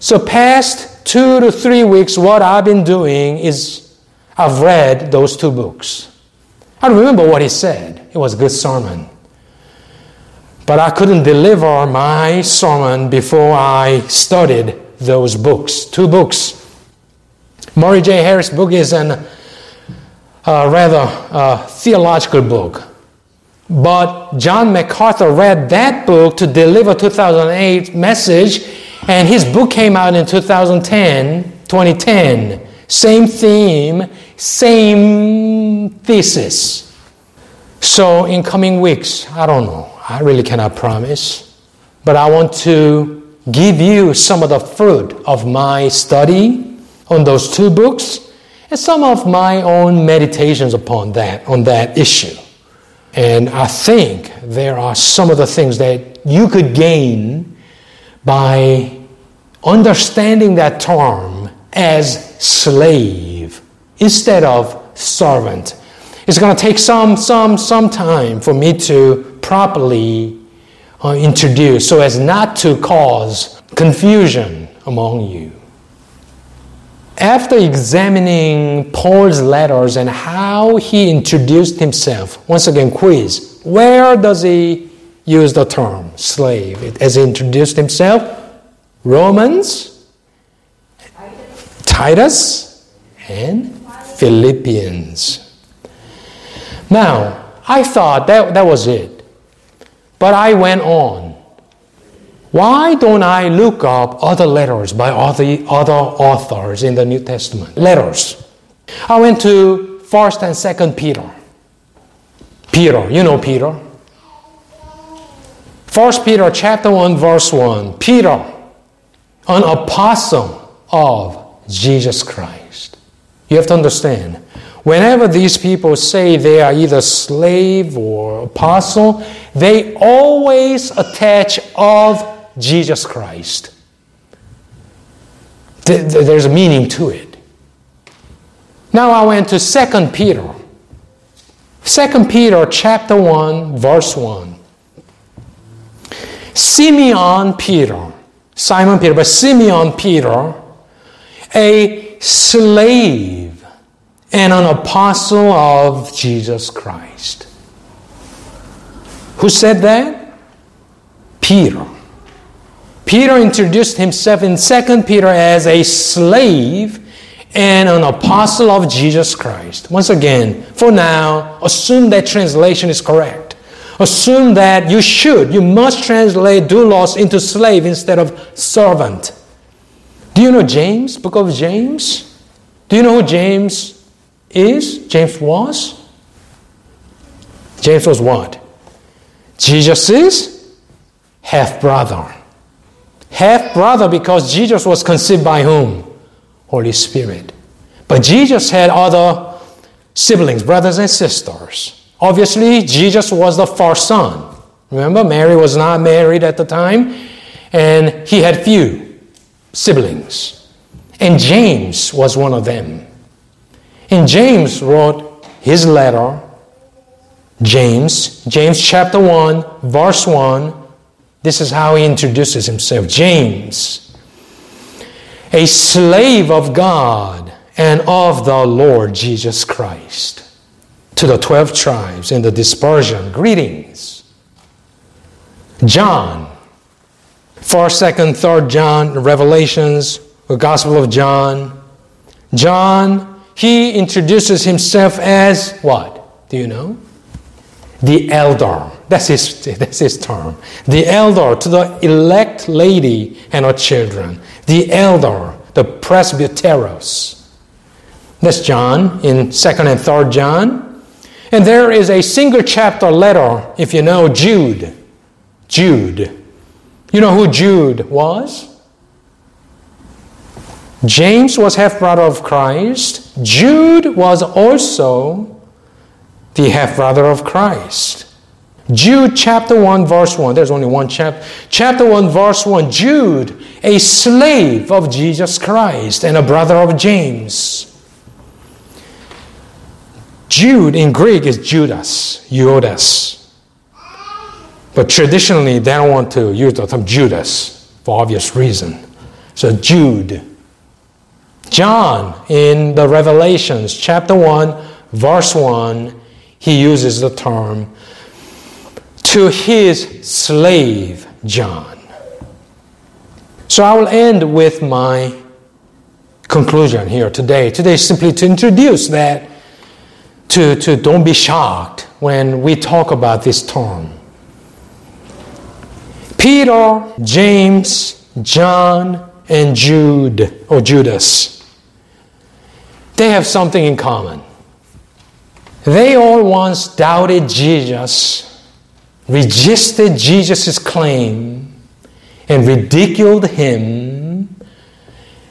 So, 0.00 0.18
past 0.18 1.06
two 1.06 1.40
to 1.40 1.52
three 1.52 1.84
weeks, 1.84 2.18
what 2.18 2.42
I've 2.42 2.64
been 2.64 2.82
doing 2.82 3.38
is 3.38 3.96
I've 4.36 4.60
read 4.60 5.12
those 5.12 5.36
two 5.36 5.52
books. 5.52 6.10
I 6.82 6.88
remember 6.88 7.26
what 7.26 7.42
he 7.42 7.48
said. 7.48 8.10
It 8.12 8.18
was 8.18 8.34
a 8.34 8.36
good 8.36 8.50
sermon. 8.50 9.08
But 10.66 10.80
I 10.80 10.90
couldn't 10.90 11.22
deliver 11.22 11.86
my 11.86 12.40
sermon 12.40 13.08
before 13.08 13.52
I 13.52 14.00
studied 14.08 14.74
those 14.98 15.36
books, 15.36 15.84
two 15.84 16.08
books. 16.08 16.63
Murray 17.76 18.00
J. 18.00 18.22
Harris' 18.22 18.50
book 18.50 18.70
is 18.70 18.92
an 18.92 19.10
uh, 19.10 20.70
rather 20.72 21.06
uh, 21.32 21.66
theological 21.66 22.40
book. 22.40 22.84
But 23.68 24.36
John 24.36 24.72
MacArthur 24.72 25.32
read 25.32 25.68
that 25.70 26.06
book 26.06 26.36
to 26.36 26.46
deliver 26.46 26.94
2008 26.94 27.92
message, 27.94 28.64
and 29.08 29.26
his 29.26 29.44
book 29.44 29.72
came 29.72 29.96
out 29.96 30.14
in 30.14 30.24
2010, 30.24 31.42
2010. 31.66 32.64
Same 32.86 33.26
theme, 33.26 34.08
same 34.36 35.90
thesis. 35.90 36.96
So 37.80 38.26
in 38.26 38.44
coming 38.44 38.80
weeks, 38.80 39.28
I 39.32 39.46
don't 39.46 39.64
know. 39.64 39.90
I 40.08 40.20
really 40.20 40.44
cannot 40.44 40.76
promise. 40.76 41.60
But 42.04 42.14
I 42.14 42.30
want 42.30 42.52
to 42.64 43.36
give 43.50 43.80
you 43.80 44.14
some 44.14 44.44
of 44.44 44.50
the 44.50 44.60
fruit 44.60 45.12
of 45.26 45.44
my 45.44 45.88
study 45.88 46.63
on 47.08 47.24
those 47.24 47.54
two 47.54 47.70
books 47.70 48.32
and 48.70 48.78
some 48.78 49.04
of 49.04 49.26
my 49.26 49.62
own 49.62 50.04
meditations 50.06 50.74
upon 50.74 51.12
that, 51.12 51.46
on 51.46 51.64
that 51.64 51.96
issue. 51.98 52.36
And 53.12 53.48
I 53.50 53.66
think 53.66 54.32
there 54.42 54.78
are 54.78 54.94
some 54.94 55.30
of 55.30 55.36
the 55.36 55.46
things 55.46 55.78
that 55.78 56.26
you 56.26 56.48
could 56.48 56.74
gain 56.74 57.56
by 58.24 59.00
understanding 59.62 60.56
that 60.56 60.80
term 60.80 61.50
as 61.72 62.36
slave 62.42 63.60
instead 63.98 64.42
of 64.42 64.80
servant. 64.98 65.80
It's 66.26 66.38
going 66.38 66.56
to 66.56 66.60
take 66.60 66.78
some, 66.78 67.16
some, 67.16 67.58
some 67.58 67.90
time 67.90 68.40
for 68.40 68.54
me 68.54 68.76
to 68.78 69.38
properly 69.42 70.40
uh, 71.04 71.14
introduce 71.14 71.88
so 71.88 72.00
as 72.00 72.18
not 72.18 72.56
to 72.56 72.80
cause 72.80 73.62
confusion 73.76 74.68
among 74.86 75.20
you 75.20 75.52
after 77.18 77.56
examining 77.56 78.90
Paul's 78.92 79.40
letters 79.40 79.96
and 79.96 80.08
how 80.08 80.76
he 80.76 81.10
introduced 81.10 81.78
himself, 81.78 82.46
once 82.48 82.66
again, 82.66 82.90
quiz. 82.90 83.60
Where 83.64 84.16
does 84.16 84.42
he 84.42 84.90
use 85.24 85.52
the 85.52 85.64
term 85.64 86.10
slave 86.16 87.00
as 87.00 87.14
he 87.14 87.22
introduced 87.22 87.76
himself? 87.76 88.22
Romans, 89.04 90.06
Titus, 91.84 92.92
and 93.28 93.74
Philippians. 94.16 95.40
Now, 96.90 97.52
I 97.66 97.82
thought 97.82 98.26
that, 98.26 98.54
that 98.54 98.66
was 98.66 98.86
it. 98.86 99.24
But 100.18 100.34
I 100.34 100.54
went 100.54 100.80
on 100.82 101.23
why 102.54 102.94
don't 102.94 103.24
I 103.24 103.48
look 103.48 103.82
up 103.82 104.22
other 104.22 104.46
letters 104.46 104.92
by 104.92 105.10
other, 105.10 105.58
other 105.68 105.92
authors 105.92 106.84
in 106.84 106.94
the 106.94 107.04
New 107.04 107.18
Testament? 107.18 107.76
Letters. 107.76 108.46
I 109.08 109.18
went 109.18 109.40
to 109.40 110.00
1st 110.04 110.42
and 110.44 110.54
2nd 110.54 110.96
Peter. 110.96 111.28
Peter, 112.70 113.10
you 113.10 113.24
know 113.24 113.38
Peter. 113.38 113.76
1st 115.88 116.24
Peter 116.24 116.48
chapter 116.52 116.92
1 116.92 117.16
verse 117.16 117.52
1. 117.52 117.94
Peter, 117.94 118.44
an 119.48 119.62
apostle 119.64 120.78
of 120.92 121.60
Jesus 121.68 122.22
Christ. 122.22 122.96
You 123.48 123.56
have 123.56 123.66
to 123.66 123.74
understand. 123.74 124.36
Whenever 124.84 125.26
these 125.26 125.58
people 125.58 125.96
say 125.96 126.36
they 126.36 126.62
are 126.62 126.72
either 126.72 127.00
slave 127.00 127.98
or 127.98 128.44
apostle, 128.44 129.26
they 129.56 129.96
always 129.96 130.92
attach 130.92 131.58
of 131.74 132.33
Jesus 132.58 133.04
Christ. 133.06 133.74
There's 135.84 136.46
a 136.46 136.48
meaning 136.48 136.88
to 136.90 137.10
it. 137.10 137.36
Now 138.92 139.10
I 139.10 139.24
went 139.26 139.48
to 139.48 139.58
2 139.58 140.06
Peter. 140.12 140.54
2 141.84 142.24
Peter 142.26 142.64
chapter 142.66 143.20
1 143.20 143.76
verse 143.76 144.16
1. 144.16 144.54
Simeon 146.54 147.54
Peter, 147.54 148.12
Simon 148.54 148.98
Peter, 148.98 149.14
but 149.14 149.26
Simeon 149.26 149.92
Peter, 149.92 150.54
a 151.54 152.16
slave 152.20 153.64
and 154.32 154.52
an 154.52 154.64
apostle 154.64 155.52
of 155.52 156.14
Jesus 156.16 156.70
Christ. 156.70 157.48
Who 159.38 159.48
said 159.48 159.82
that? 159.82 160.38
Peter. 161.40 161.86
Peter 163.06 163.36
introduced 163.36 163.96
himself 163.96 164.42
in 164.42 164.56
2 164.56 165.02
Peter 165.02 165.26
as 165.26 165.66
a 165.66 165.82
slave 165.82 167.00
and 167.54 167.88
an 167.88 168.02
apostle 168.02 168.70
of 168.70 168.90
Jesus 168.90 169.34
Christ. 169.34 169.90
Once 169.90 170.10
again, 170.10 170.62
for 170.62 170.90
now, 170.90 171.58
assume 171.62 172.10
that 172.10 172.26
translation 172.26 172.90
is 172.90 173.00
correct. 173.00 173.56
Assume 174.00 174.54
that 174.54 174.90
you 174.90 175.00
should, 175.00 175.54
you 175.54 175.62
must 175.62 176.04
translate 176.04 176.64
doulos 176.64 177.16
into 177.16 177.38
slave 177.38 177.86
instead 177.86 178.18
of 178.18 178.58
servant. 178.58 179.32
Do 180.34 180.42
you 180.42 180.50
know 180.50 180.64
James, 180.64 181.16
book 181.16 181.36
of 181.36 181.52
James? 181.52 182.42
Do 182.88 182.96
you 182.96 183.02
know 183.02 183.20
who 183.20 183.26
James 183.26 184.04
is? 184.50 185.06
James 185.06 185.40
was? 185.40 186.08
James 187.80 188.06
was 188.06 188.20
what? 188.20 188.60
Jesus' 189.58 190.74
half 191.42 191.80
brother 191.80 192.34
half 193.34 193.74
brother 193.74 194.08
because 194.08 194.52
Jesus 194.54 194.86
was 194.86 195.02
conceived 195.02 195.44
by 195.44 195.62
whom? 195.62 196.04
Holy 196.68 196.92
Spirit. 196.92 197.52
But 198.06 198.22
Jesus 198.22 198.70
had 198.70 198.90
other 198.90 199.60
siblings, 200.14 200.62
brothers 200.62 200.98
and 200.98 201.10
sisters. 201.10 202.10
Obviously, 202.20 202.82
Jesus 202.82 203.32
was 203.32 203.56
the 203.56 203.66
first 203.66 204.06
son. 204.06 204.54
Remember, 204.90 205.24
Mary 205.24 205.56
was 205.56 205.76
not 205.76 206.00
married 206.00 206.44
at 206.44 206.56
the 206.56 206.64
time, 206.64 207.28
and 207.72 208.26
he 208.28 208.40
had 208.40 208.62
few 208.62 209.18
siblings. 209.72 210.72
And 211.18 211.38
James 211.40 212.14
was 212.14 212.36
one 212.36 212.54
of 212.54 212.64
them. 212.64 213.04
And 214.10 214.28
James 214.28 214.80
wrote 214.80 215.44
his 215.60 215.86
letter, 215.86 216.40
James, 217.62 218.44
James 218.44 218.80
chapter 218.80 219.18
1, 219.18 219.90
verse 219.90 220.26
1 220.26 220.83
this 221.44 221.60
is 221.60 221.70
how 221.70 221.94
he 221.94 222.06
introduces 222.06 222.64
himself 222.64 223.06
James, 223.06 224.16
a 225.52 225.66
slave 225.66 226.50
of 226.50 226.72
God 226.72 227.52
and 227.76 228.00
of 228.06 228.46
the 228.46 228.64
Lord 228.64 229.14
Jesus 229.14 229.62
Christ. 229.62 230.40
To 231.16 231.26
the 231.26 231.36
12 231.36 231.74
tribes 231.74 232.32
in 232.32 232.40
the 232.40 232.50
dispersion, 232.50 233.30
greetings. 233.30 234.24
John, 235.84 236.56
1st, 237.56 238.14
2nd, 238.14 238.30
3rd 238.32 238.70
John, 238.70 239.18
Revelations, 239.18 240.20
the 240.48 240.56
Gospel 240.56 240.96
of 240.96 241.10
John. 241.10 241.84
John, 242.54 243.42
he 243.54 243.92
introduces 243.92 244.64
himself 244.64 245.18
as 245.18 245.78
what? 245.82 246.48
Do 246.48 246.56
you 246.56 246.66
know? 246.66 246.96
The 248.02 248.32
elder. 248.32 248.90
That's 249.08 249.26
his, 249.26 249.64
that's 249.64 249.98
his 249.98 250.18
term. 250.18 250.56
The 250.86 251.06
elder 251.06 251.54
to 251.60 251.68
the 251.68 251.98
elect 252.04 252.68
lady 252.68 253.40
and 253.52 253.64
her 253.64 253.72
children. 253.72 254.40
The 254.66 254.90
elder, 254.92 255.58
the 255.74 255.84
presbyteros. 255.84 257.48
That's 258.40 258.60
John 258.60 259.24
in 259.24 259.48
2nd 259.48 259.86
and 259.86 260.00
3rd 260.00 260.32
John. 260.32 261.02
And 261.52 261.64
there 261.64 261.90
is 261.90 262.10
a 262.10 262.22
single 262.22 262.62
chapter 262.62 263.10
letter, 263.10 263.72
if 263.78 263.94
you 263.94 264.02
know, 264.02 264.28
Jude. 264.28 264.96
Jude. 265.68 266.42
You 267.12 267.20
know 267.20 267.34
who 267.34 267.48
Jude 267.48 268.08
was? 268.10 268.74
James 271.04 271.58
was 271.58 271.76
half 271.76 271.98
brother 271.98 272.22
of 272.22 272.42
Christ. 272.42 273.36
Jude 273.42 274.16
was 274.16 274.42
also 274.42 275.60
the 276.54 276.70
half 276.70 276.96
brother 276.96 277.26
of 277.26 277.44
Christ. 277.44 278.33
Jude 278.92 279.34
chapter 279.34 279.80
1, 279.80 280.06
verse 280.06 280.36
1. 280.36 280.54
There's 280.54 280.70
only 280.70 280.86
one 280.86 281.08
chapter. 281.08 281.42
Chapter 281.70 282.08
1, 282.08 282.28
verse 282.28 282.66
1. 282.66 282.90
Jude, 282.90 283.56
a 283.82 283.98
slave 283.98 284.92
of 284.92 285.10
Jesus 285.10 285.58
Christ 285.58 286.24
and 286.24 286.36
a 286.36 286.42
brother 286.42 286.76
of 286.76 286.96
James. 286.98 287.90
Jude 290.48 290.94
in 290.94 291.12
Greek 291.12 291.46
is 291.46 291.66
Judas, 291.66 292.46
Judas. 292.50 293.52
But 294.94 295.08
traditionally, 295.08 295.78
they 295.78 295.92
don't 295.92 296.10
want 296.10 296.30
to 296.32 296.52
use 296.52 296.74
the 296.74 296.86
term 296.86 297.04
Judas 297.04 297.92
for 298.04 298.20
obvious 298.20 298.54
reason. 298.54 299.04
So 299.54 299.74
Jude. 299.74 300.42
John 301.70 302.44
in 302.50 302.94
the 302.94 303.08
Revelations, 303.08 303.96
chapter 303.96 304.34
1, 304.34 304.86
verse 305.12 305.54
1, 305.54 306.20
he 306.58 306.80
uses 306.80 307.20
the 307.20 307.34
term 307.34 307.92
to 309.34 309.50
his 309.50 310.24
slave 310.24 311.26
John. 311.44 311.98
So 313.66 313.82
I 313.82 313.92
will 313.94 314.06
end 314.06 314.54
with 314.54 314.80
my 314.80 315.36
conclusion 316.46 317.08
here 317.08 317.30
today. 317.30 317.68
Today, 317.72 317.96
simply 317.96 318.30
to 318.30 318.46
introduce 318.46 319.08
that, 319.08 319.50
to, 320.50 320.76
to 320.76 320.94
don't 320.94 321.24
be 321.24 321.32
shocked 321.32 322.02
when 322.20 322.62
we 322.62 322.76
talk 322.76 323.10
about 323.10 323.42
this 323.42 323.66
term. 323.66 324.08
Peter, 326.38 327.04
James, 327.20 328.28
John, 328.40 329.32
and 329.48 329.74
Jude 329.74 330.64
or 330.68 330.80
Judas, 330.80 331.76
they 333.16 333.30
have 333.30 333.48
something 333.48 333.82
in 333.82 333.96
common. 333.96 334.42
They 335.82 336.14
all 336.14 336.48
once 336.48 336.94
doubted 336.94 337.48
Jesus 337.48 338.53
resisted 339.28 340.18
Jesus' 340.18 340.78
claim 340.78 341.74
and 342.48 342.66
ridiculed 342.66 343.48
him 343.48 344.54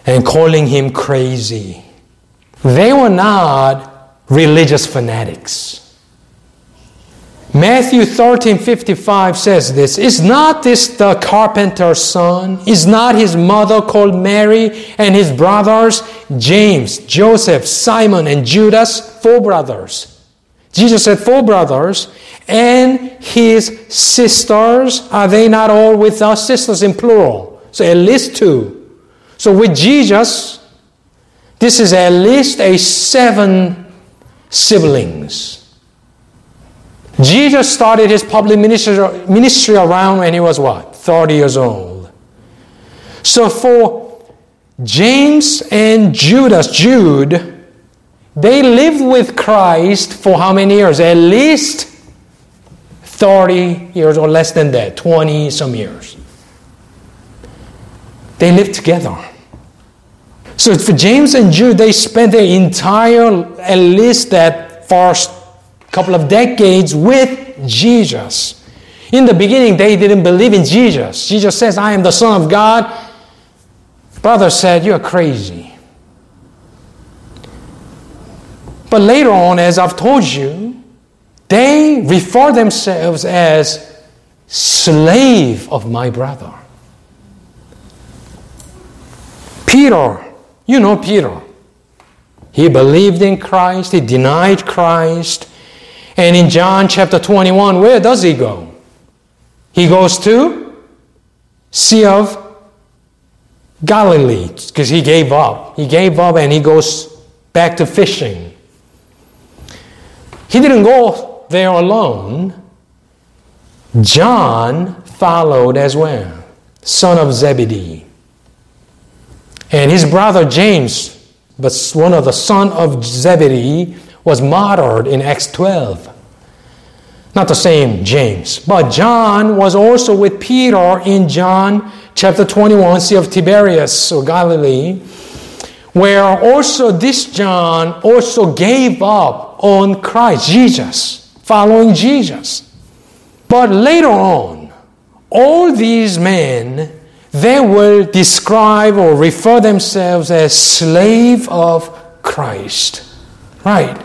and 0.06 0.26
calling 0.26 0.68
him 0.68 0.92
crazy. 0.92 1.84
They 2.64 2.94
were 2.94 3.10
not 3.10 4.20
religious 4.30 4.86
fanatics. 4.86 5.80
Matthew 7.56 8.06
13 8.06 8.58
55 8.58 9.38
says 9.38 9.76
this 9.76 10.00
Is 10.00 10.22
not 10.22 10.64
this 10.64 10.88
the 10.98 11.16
carpenter's 11.16 12.04
son? 12.04 12.60
Is 12.66 12.88
not 12.88 13.14
his 13.14 13.36
mother 13.36 13.80
called 13.80 14.16
Mary 14.16 14.86
and 14.98 15.14
his 15.14 15.32
brothers 15.32 16.02
James, 16.38 16.98
Joseph, 17.00 17.68
Simon, 17.68 18.26
and 18.26 18.44
Judas? 18.44 19.22
Four 19.22 19.40
brothers. 19.40 20.13
Jesus 20.74 21.04
said, 21.06 21.20
Four 21.20 21.44
brothers 21.44 22.14
and 22.48 23.00
his 23.24 23.86
sisters, 23.88 25.08
are 25.12 25.28
they 25.28 25.48
not 25.48 25.70
all 25.70 25.96
with 25.96 26.22
us? 26.22 26.46
Sisters 26.46 26.84
in 26.84 26.94
plural. 26.94 27.62
So 27.72 27.86
at 27.86 27.96
least 27.96 28.36
two. 28.36 29.00
So 29.38 29.56
with 29.58 29.76
Jesus, 29.76 30.60
this 31.60 31.80
is 31.80 31.94
at 31.94 32.10
least 32.10 32.60
a 32.60 32.78
seven 32.78 33.86
siblings. 34.50 35.60
Jesus 37.22 37.72
started 37.72 38.10
his 38.10 38.24
public 38.24 38.58
ministry, 38.58 38.98
ministry 39.28 39.76
around 39.76 40.20
when 40.20 40.34
he 40.34 40.40
was 40.40 40.60
what? 40.60 40.96
30 40.96 41.36
years 41.36 41.56
old. 41.56 42.12
So 43.22 43.50
for 43.50 44.04
James 44.84 45.62
and 45.72 46.14
Judas, 46.14 46.68
Jude, 46.72 47.53
they 48.36 48.64
lived 48.64 49.04
with 49.04 49.36
Christ 49.36 50.14
for 50.14 50.38
how 50.38 50.54
many 50.54 50.76
years? 50.76 51.00
At 51.00 51.18
least 51.18 51.88
30 53.04 53.92
years 53.94 54.18
or 54.18 54.28
less 54.28 54.52
than 54.52 54.72
that, 54.72 54.98
20 54.98 55.50
some 55.50 55.76
years. 55.76 56.18
They 58.40 58.52
lived 58.52 58.74
together. 58.74 59.16
So 60.58 60.78
for 60.78 60.94
James 60.94 61.34
and 61.36 61.52
Jude, 61.52 61.78
they 61.78 61.92
spent 61.92 62.32
their 62.32 62.46
entire, 62.46 63.46
at 63.60 63.76
least 63.76 64.32
that 64.32 64.88
first 64.90 65.32
couple 65.92 66.16
of 66.16 66.28
decades 66.28 66.96
with 66.96 67.68
Jesus. 67.68 68.68
In 69.12 69.26
the 69.26 69.34
beginning, 69.34 69.78
they 69.78 69.96
didn't 69.96 70.24
believe 70.24 70.54
in 70.54 70.66
Jesus. 70.66 71.28
Jesus 71.28 71.58
says, 71.58 71.78
I 71.78 71.94
am 71.94 72.02
the 72.02 72.12
Son 72.12 72.42
of 72.42 72.50
God. 72.50 73.10
Brother 74.22 74.50
said, 74.50 74.84
You're 74.84 75.00
crazy. 75.00 75.73
But 78.94 79.02
later 79.02 79.32
on, 79.32 79.58
as 79.58 79.80
I've 79.80 79.96
told 79.96 80.24
you, 80.24 80.80
they 81.48 82.06
refer 82.06 82.52
themselves 82.52 83.26
as 83.26 84.00
slave 84.46 85.68
of 85.74 85.90
my 85.90 86.12
brother. 86.12 86.54
Peter, 89.66 90.24
you 90.68 90.80
know 90.80 90.96
Peter. 90.96 91.42
He 92.52 92.70
believed 92.70 93.24
in 93.24 93.40
Christ, 93.40 93.94
he 93.94 94.00
denied 94.00 94.64
Christ. 94.64 95.50
And 96.16 96.36
in 96.36 96.48
John 96.48 96.88
chapter 96.88 97.18
21, 97.18 97.80
where 97.80 98.00
does 98.00 98.22
he 98.22 98.36
go? 98.36 98.76
He 99.72 99.88
goes 99.88 100.20
to 100.20 100.84
Sea 101.72 102.06
of 102.06 102.60
Galilee 103.84 104.50
because 104.50 104.90
he 104.90 105.02
gave 105.02 105.32
up. 105.32 105.78
He 105.78 105.88
gave 105.88 106.20
up 106.20 106.36
and 106.36 106.52
he 106.52 106.60
goes 106.60 107.08
back 107.54 107.76
to 107.78 107.88
fishing. 107.88 108.53
He 110.54 110.60
didn't 110.60 110.84
go 110.84 111.48
there 111.50 111.70
alone, 111.70 112.54
John 114.02 115.02
followed 115.02 115.78
as 115.78 115.96
well, 115.96 116.44
son 116.84 117.18
of 117.18 117.34
Zebedee. 117.34 118.06
And 119.72 119.90
his 119.90 120.06
brother 120.06 120.48
James, 120.48 121.34
but 121.58 121.74
one 121.96 122.14
of 122.14 122.26
the 122.26 122.32
son 122.32 122.70
of 122.70 123.04
Zebedee, 123.04 123.98
was 124.24 124.44
martyred 124.44 125.08
in 125.08 125.24
Acts 125.24 125.52
12. 125.52 126.08
Not 127.34 127.48
the 127.48 127.56
same 127.56 128.06
James, 128.06 128.60
but 128.60 128.92
John 128.92 129.58
was 129.58 129.74
also 129.74 130.16
with 130.16 130.40
Peter 130.40 131.02
in 131.04 131.28
John 131.28 131.92
chapter 132.14 132.46
21, 132.46 133.02
Sea 133.02 133.16
of 133.16 133.32
Tiberias 133.32 134.12
or 134.12 134.24
Galilee, 134.24 135.00
where 135.94 136.24
also 136.24 136.92
this 136.92 137.26
John 137.34 138.00
also 138.04 138.54
gave 138.54 139.02
up 139.02 139.53
on 139.64 140.02
Christ, 140.02 140.50
Jesus 140.50 141.24
following 141.44 141.94
Jesus. 141.94 142.74
But 143.48 143.70
later 143.70 144.08
on, 144.08 144.74
all 145.30 145.76
these 145.76 146.18
men, 146.18 147.00
they 147.32 147.60
will 147.60 148.06
describe 148.06 148.96
or 148.96 149.16
refer 149.16 149.60
themselves 149.60 150.32
as 150.32 150.58
slave 150.58 151.48
of 151.50 152.22
Christ. 152.24 153.04
Right. 153.66 154.02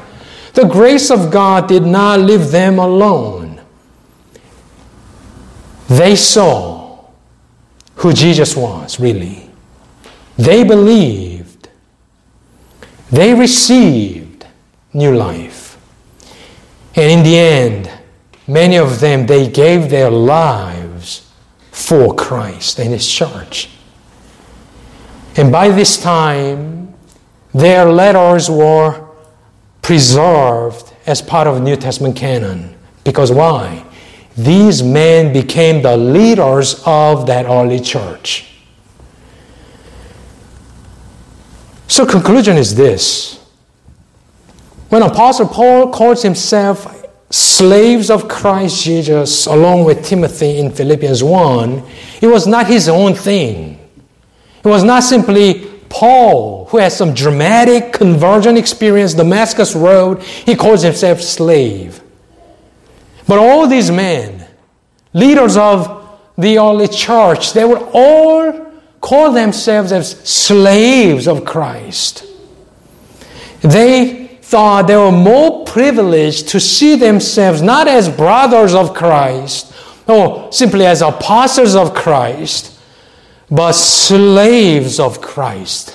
The 0.55 0.65
grace 0.65 1.11
of 1.11 1.31
God 1.31 1.69
did 1.69 1.85
not 1.85 2.21
leave 2.21 2.51
them 2.51 2.79
alone. 2.79 3.61
They 5.89 6.17
saw 6.17 7.07
who 7.97 8.13
Jesus 8.13 8.57
was, 8.57 8.99
really. 8.99 9.49
They 10.37 10.65
believed. 10.65 11.69
They 13.11 13.33
received 13.33 14.47
new 14.93 15.15
life. 15.15 15.48
And 16.99 17.13
in 17.13 17.23
the 17.23 17.39
end, 17.39 17.91
many 18.49 18.77
of 18.77 18.99
them, 18.99 19.25
they 19.27 19.49
gave 19.49 19.89
their 19.89 20.11
lives 20.11 21.33
for 21.71 22.13
Christ 22.13 22.81
and 22.81 22.91
His 22.91 23.09
church. 23.09 23.71
And 25.37 25.53
by 25.53 25.69
this 25.69 25.97
time, 25.97 26.93
their 27.55 27.85
letters 27.85 28.51
were 28.51 29.07
preserved 29.81 30.93
as 31.07 31.23
part 31.23 31.47
of 31.47 31.63
New 31.63 31.77
Testament 31.77 32.17
canon. 32.17 32.77
Because 33.05 33.31
why? 33.31 33.85
These 34.37 34.83
men 34.83 35.33
became 35.33 35.83
the 35.83 35.97
leaders 35.97 36.83
of 36.85 37.29
that 37.29 37.47
early 37.47 37.79
church. 37.79 38.45
So 41.87 42.05
conclusion 42.05 42.57
is 42.57 42.75
this. 42.75 43.38
When 44.89 45.03
Apostle 45.03 45.49
Paul 45.49 45.93
calls 45.93 46.23
himself 46.23 47.05
slaves 47.31 48.11
of 48.11 48.27
Christ 48.27 48.85
Jesus 48.85 49.47
along 49.47 49.85
with 49.85 50.05
Timothy 50.05 50.59
in 50.59 50.73
Philippians 50.73 51.23
1, 51.23 51.83
it 52.23 52.27
was 52.27 52.47
not 52.47 52.67
his 52.67 52.89
own 52.89 53.15
thing. 53.15 53.79
It 54.65 54.69
was 54.69 54.85
not 54.85 55.03
simply 55.03 55.67
Paul, 55.89 56.67
who 56.67 56.79
has 56.79 56.97
some 56.97 57.15
dramatic 57.15 57.93
conversion 57.93 58.57
experience, 58.57 59.15
Damascus 59.15 59.75
Road, 59.75 60.23
he 60.23 60.55
calls 60.55 60.83
himself 60.83 61.21
slave. 61.21 62.01
But 63.27 63.39
all 63.39 63.67
these 63.67 63.91
men, 63.91 64.47
leaders 65.13 65.57
of 65.57 66.19
the 66.37 66.59
early 66.59 66.89
church, 66.89 67.53
they 67.53 67.65
would 67.65 67.83
all 67.93 68.73
call 69.01 69.33
themselves 69.33 69.93
as 69.93 70.11
slaves 70.29 71.29
of 71.29 71.45
Christ. 71.45 72.25
They 73.61 74.18
thought 74.49 74.87
they 74.87 74.97
were 74.97 75.13
more 75.13 75.63
privileged 75.67 76.49
to 76.49 76.59
see 76.59 76.97
themselves 76.97 77.61
not 77.61 77.87
as 77.87 78.09
brothers 78.09 78.75
of 78.75 78.95
Christ 78.95 79.75
or 80.07 80.51
simply 80.51 80.87
as 80.87 81.03
apostles 81.03 81.75
of 81.77 81.93
Christ, 81.93 82.81
but 83.51 83.73
slaves 83.73 84.99
of 84.99 85.21
Christ. 85.21 85.95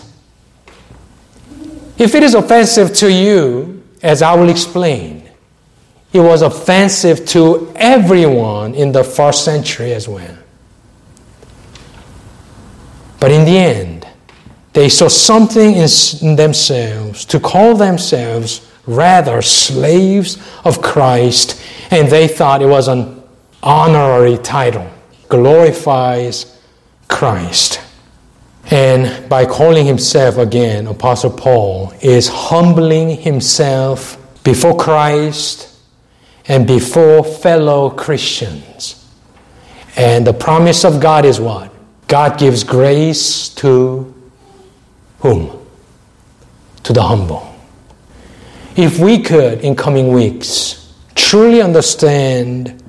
If 1.97 2.13
it 2.13 2.21
is 2.21 2.35
offensive 2.35 2.93
to 2.97 3.11
you, 3.11 3.83
as 4.03 4.21
I 4.21 4.35
will 4.35 4.49
explain, 4.49 5.27
it 6.11 6.19
was 6.19 6.43
offensive 6.43 7.25
to 7.29 7.71
everyone 7.75 8.75
in 8.75 8.91
the 8.91 9.03
first 9.03 9.43
century 9.43 9.93
as 9.93 10.07
well. 10.07 10.37
But 13.19 13.31
in 13.31 13.45
the 13.45 13.57
end, 13.57 13.92
they 14.73 14.89
saw 14.89 15.07
something 15.07 15.75
in 15.75 16.35
themselves 16.35 17.25
to 17.25 17.39
call 17.39 17.75
themselves 17.75 18.67
rather 18.85 19.41
slaves 19.41 20.37
of 20.65 20.81
Christ, 20.81 21.61
and 21.91 22.09
they 22.09 22.27
thought 22.27 22.61
it 22.61 22.67
was 22.67 22.87
an 22.87 23.23
honorary 23.61 24.37
title, 24.37 24.89
glorifies 25.29 26.59
Christ. 27.07 27.79
And 28.71 29.29
by 29.29 29.45
calling 29.45 29.85
himself 29.85 30.37
again 30.37 30.87
Apostle 30.87 31.31
Paul, 31.31 31.93
is 32.01 32.27
humbling 32.27 33.17
himself 33.17 34.17
before 34.43 34.75
Christ 34.75 35.69
and 36.47 36.65
before 36.65 37.23
fellow 37.23 37.89
Christians. 37.89 38.99
And 39.95 40.25
the 40.25 40.33
promise 40.33 40.83
of 40.83 40.99
God 40.99 41.25
is 41.25 41.39
what? 41.39 41.71
God 42.07 42.39
gives 42.39 42.63
grace 42.63 43.49
to 43.55 44.12
whom? 45.23 45.65
To 46.83 46.93
the 46.93 47.01
humble. 47.01 47.49
If 48.75 48.99
we 48.99 49.19
could, 49.21 49.61
in 49.61 49.73
coming 49.75 50.11
weeks, 50.11 50.93
truly 51.15 51.61
understand 51.61 52.83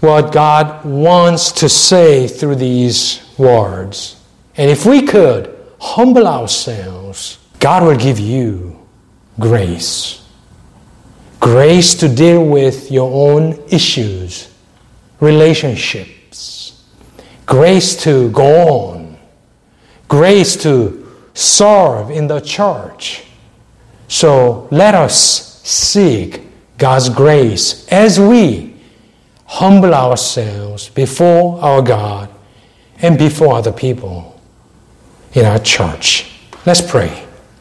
what 0.00 0.30
God 0.30 0.84
wants 0.84 1.50
to 1.52 1.68
say 1.68 2.28
through 2.28 2.56
these 2.56 3.22
words, 3.38 4.20
and 4.56 4.70
if 4.70 4.84
we 4.84 5.02
could 5.02 5.56
humble 5.80 6.26
ourselves, 6.26 7.38
God 7.60 7.82
will 7.82 7.96
give 7.96 8.18
you 8.18 8.86
grace. 9.40 10.22
Grace 11.40 11.94
to 11.94 12.08
deal 12.08 12.44
with 12.44 12.90
your 12.90 13.10
own 13.10 13.58
issues, 13.70 14.52
relationships, 15.20 16.84
grace 17.46 17.96
to 18.02 18.30
go 18.32 18.68
on, 18.68 19.16
grace 20.08 20.56
to 20.62 20.97
serve 21.38 22.10
in 22.10 22.26
the 22.26 22.40
church. 22.40 23.22
So 24.08 24.66
let 24.72 24.94
us 24.94 25.62
seek 25.62 26.42
God's 26.78 27.08
grace 27.08 27.86
as 27.88 28.18
we 28.18 28.74
humble 29.44 29.94
ourselves 29.94 30.88
before 30.88 31.60
our 31.60 31.80
God 31.80 32.28
and 33.00 33.16
before 33.16 33.54
other 33.54 33.72
people 33.72 34.40
in 35.32 35.44
our 35.44 35.60
church. 35.60 36.32
Let's 36.66 36.80
pray. 36.80 37.27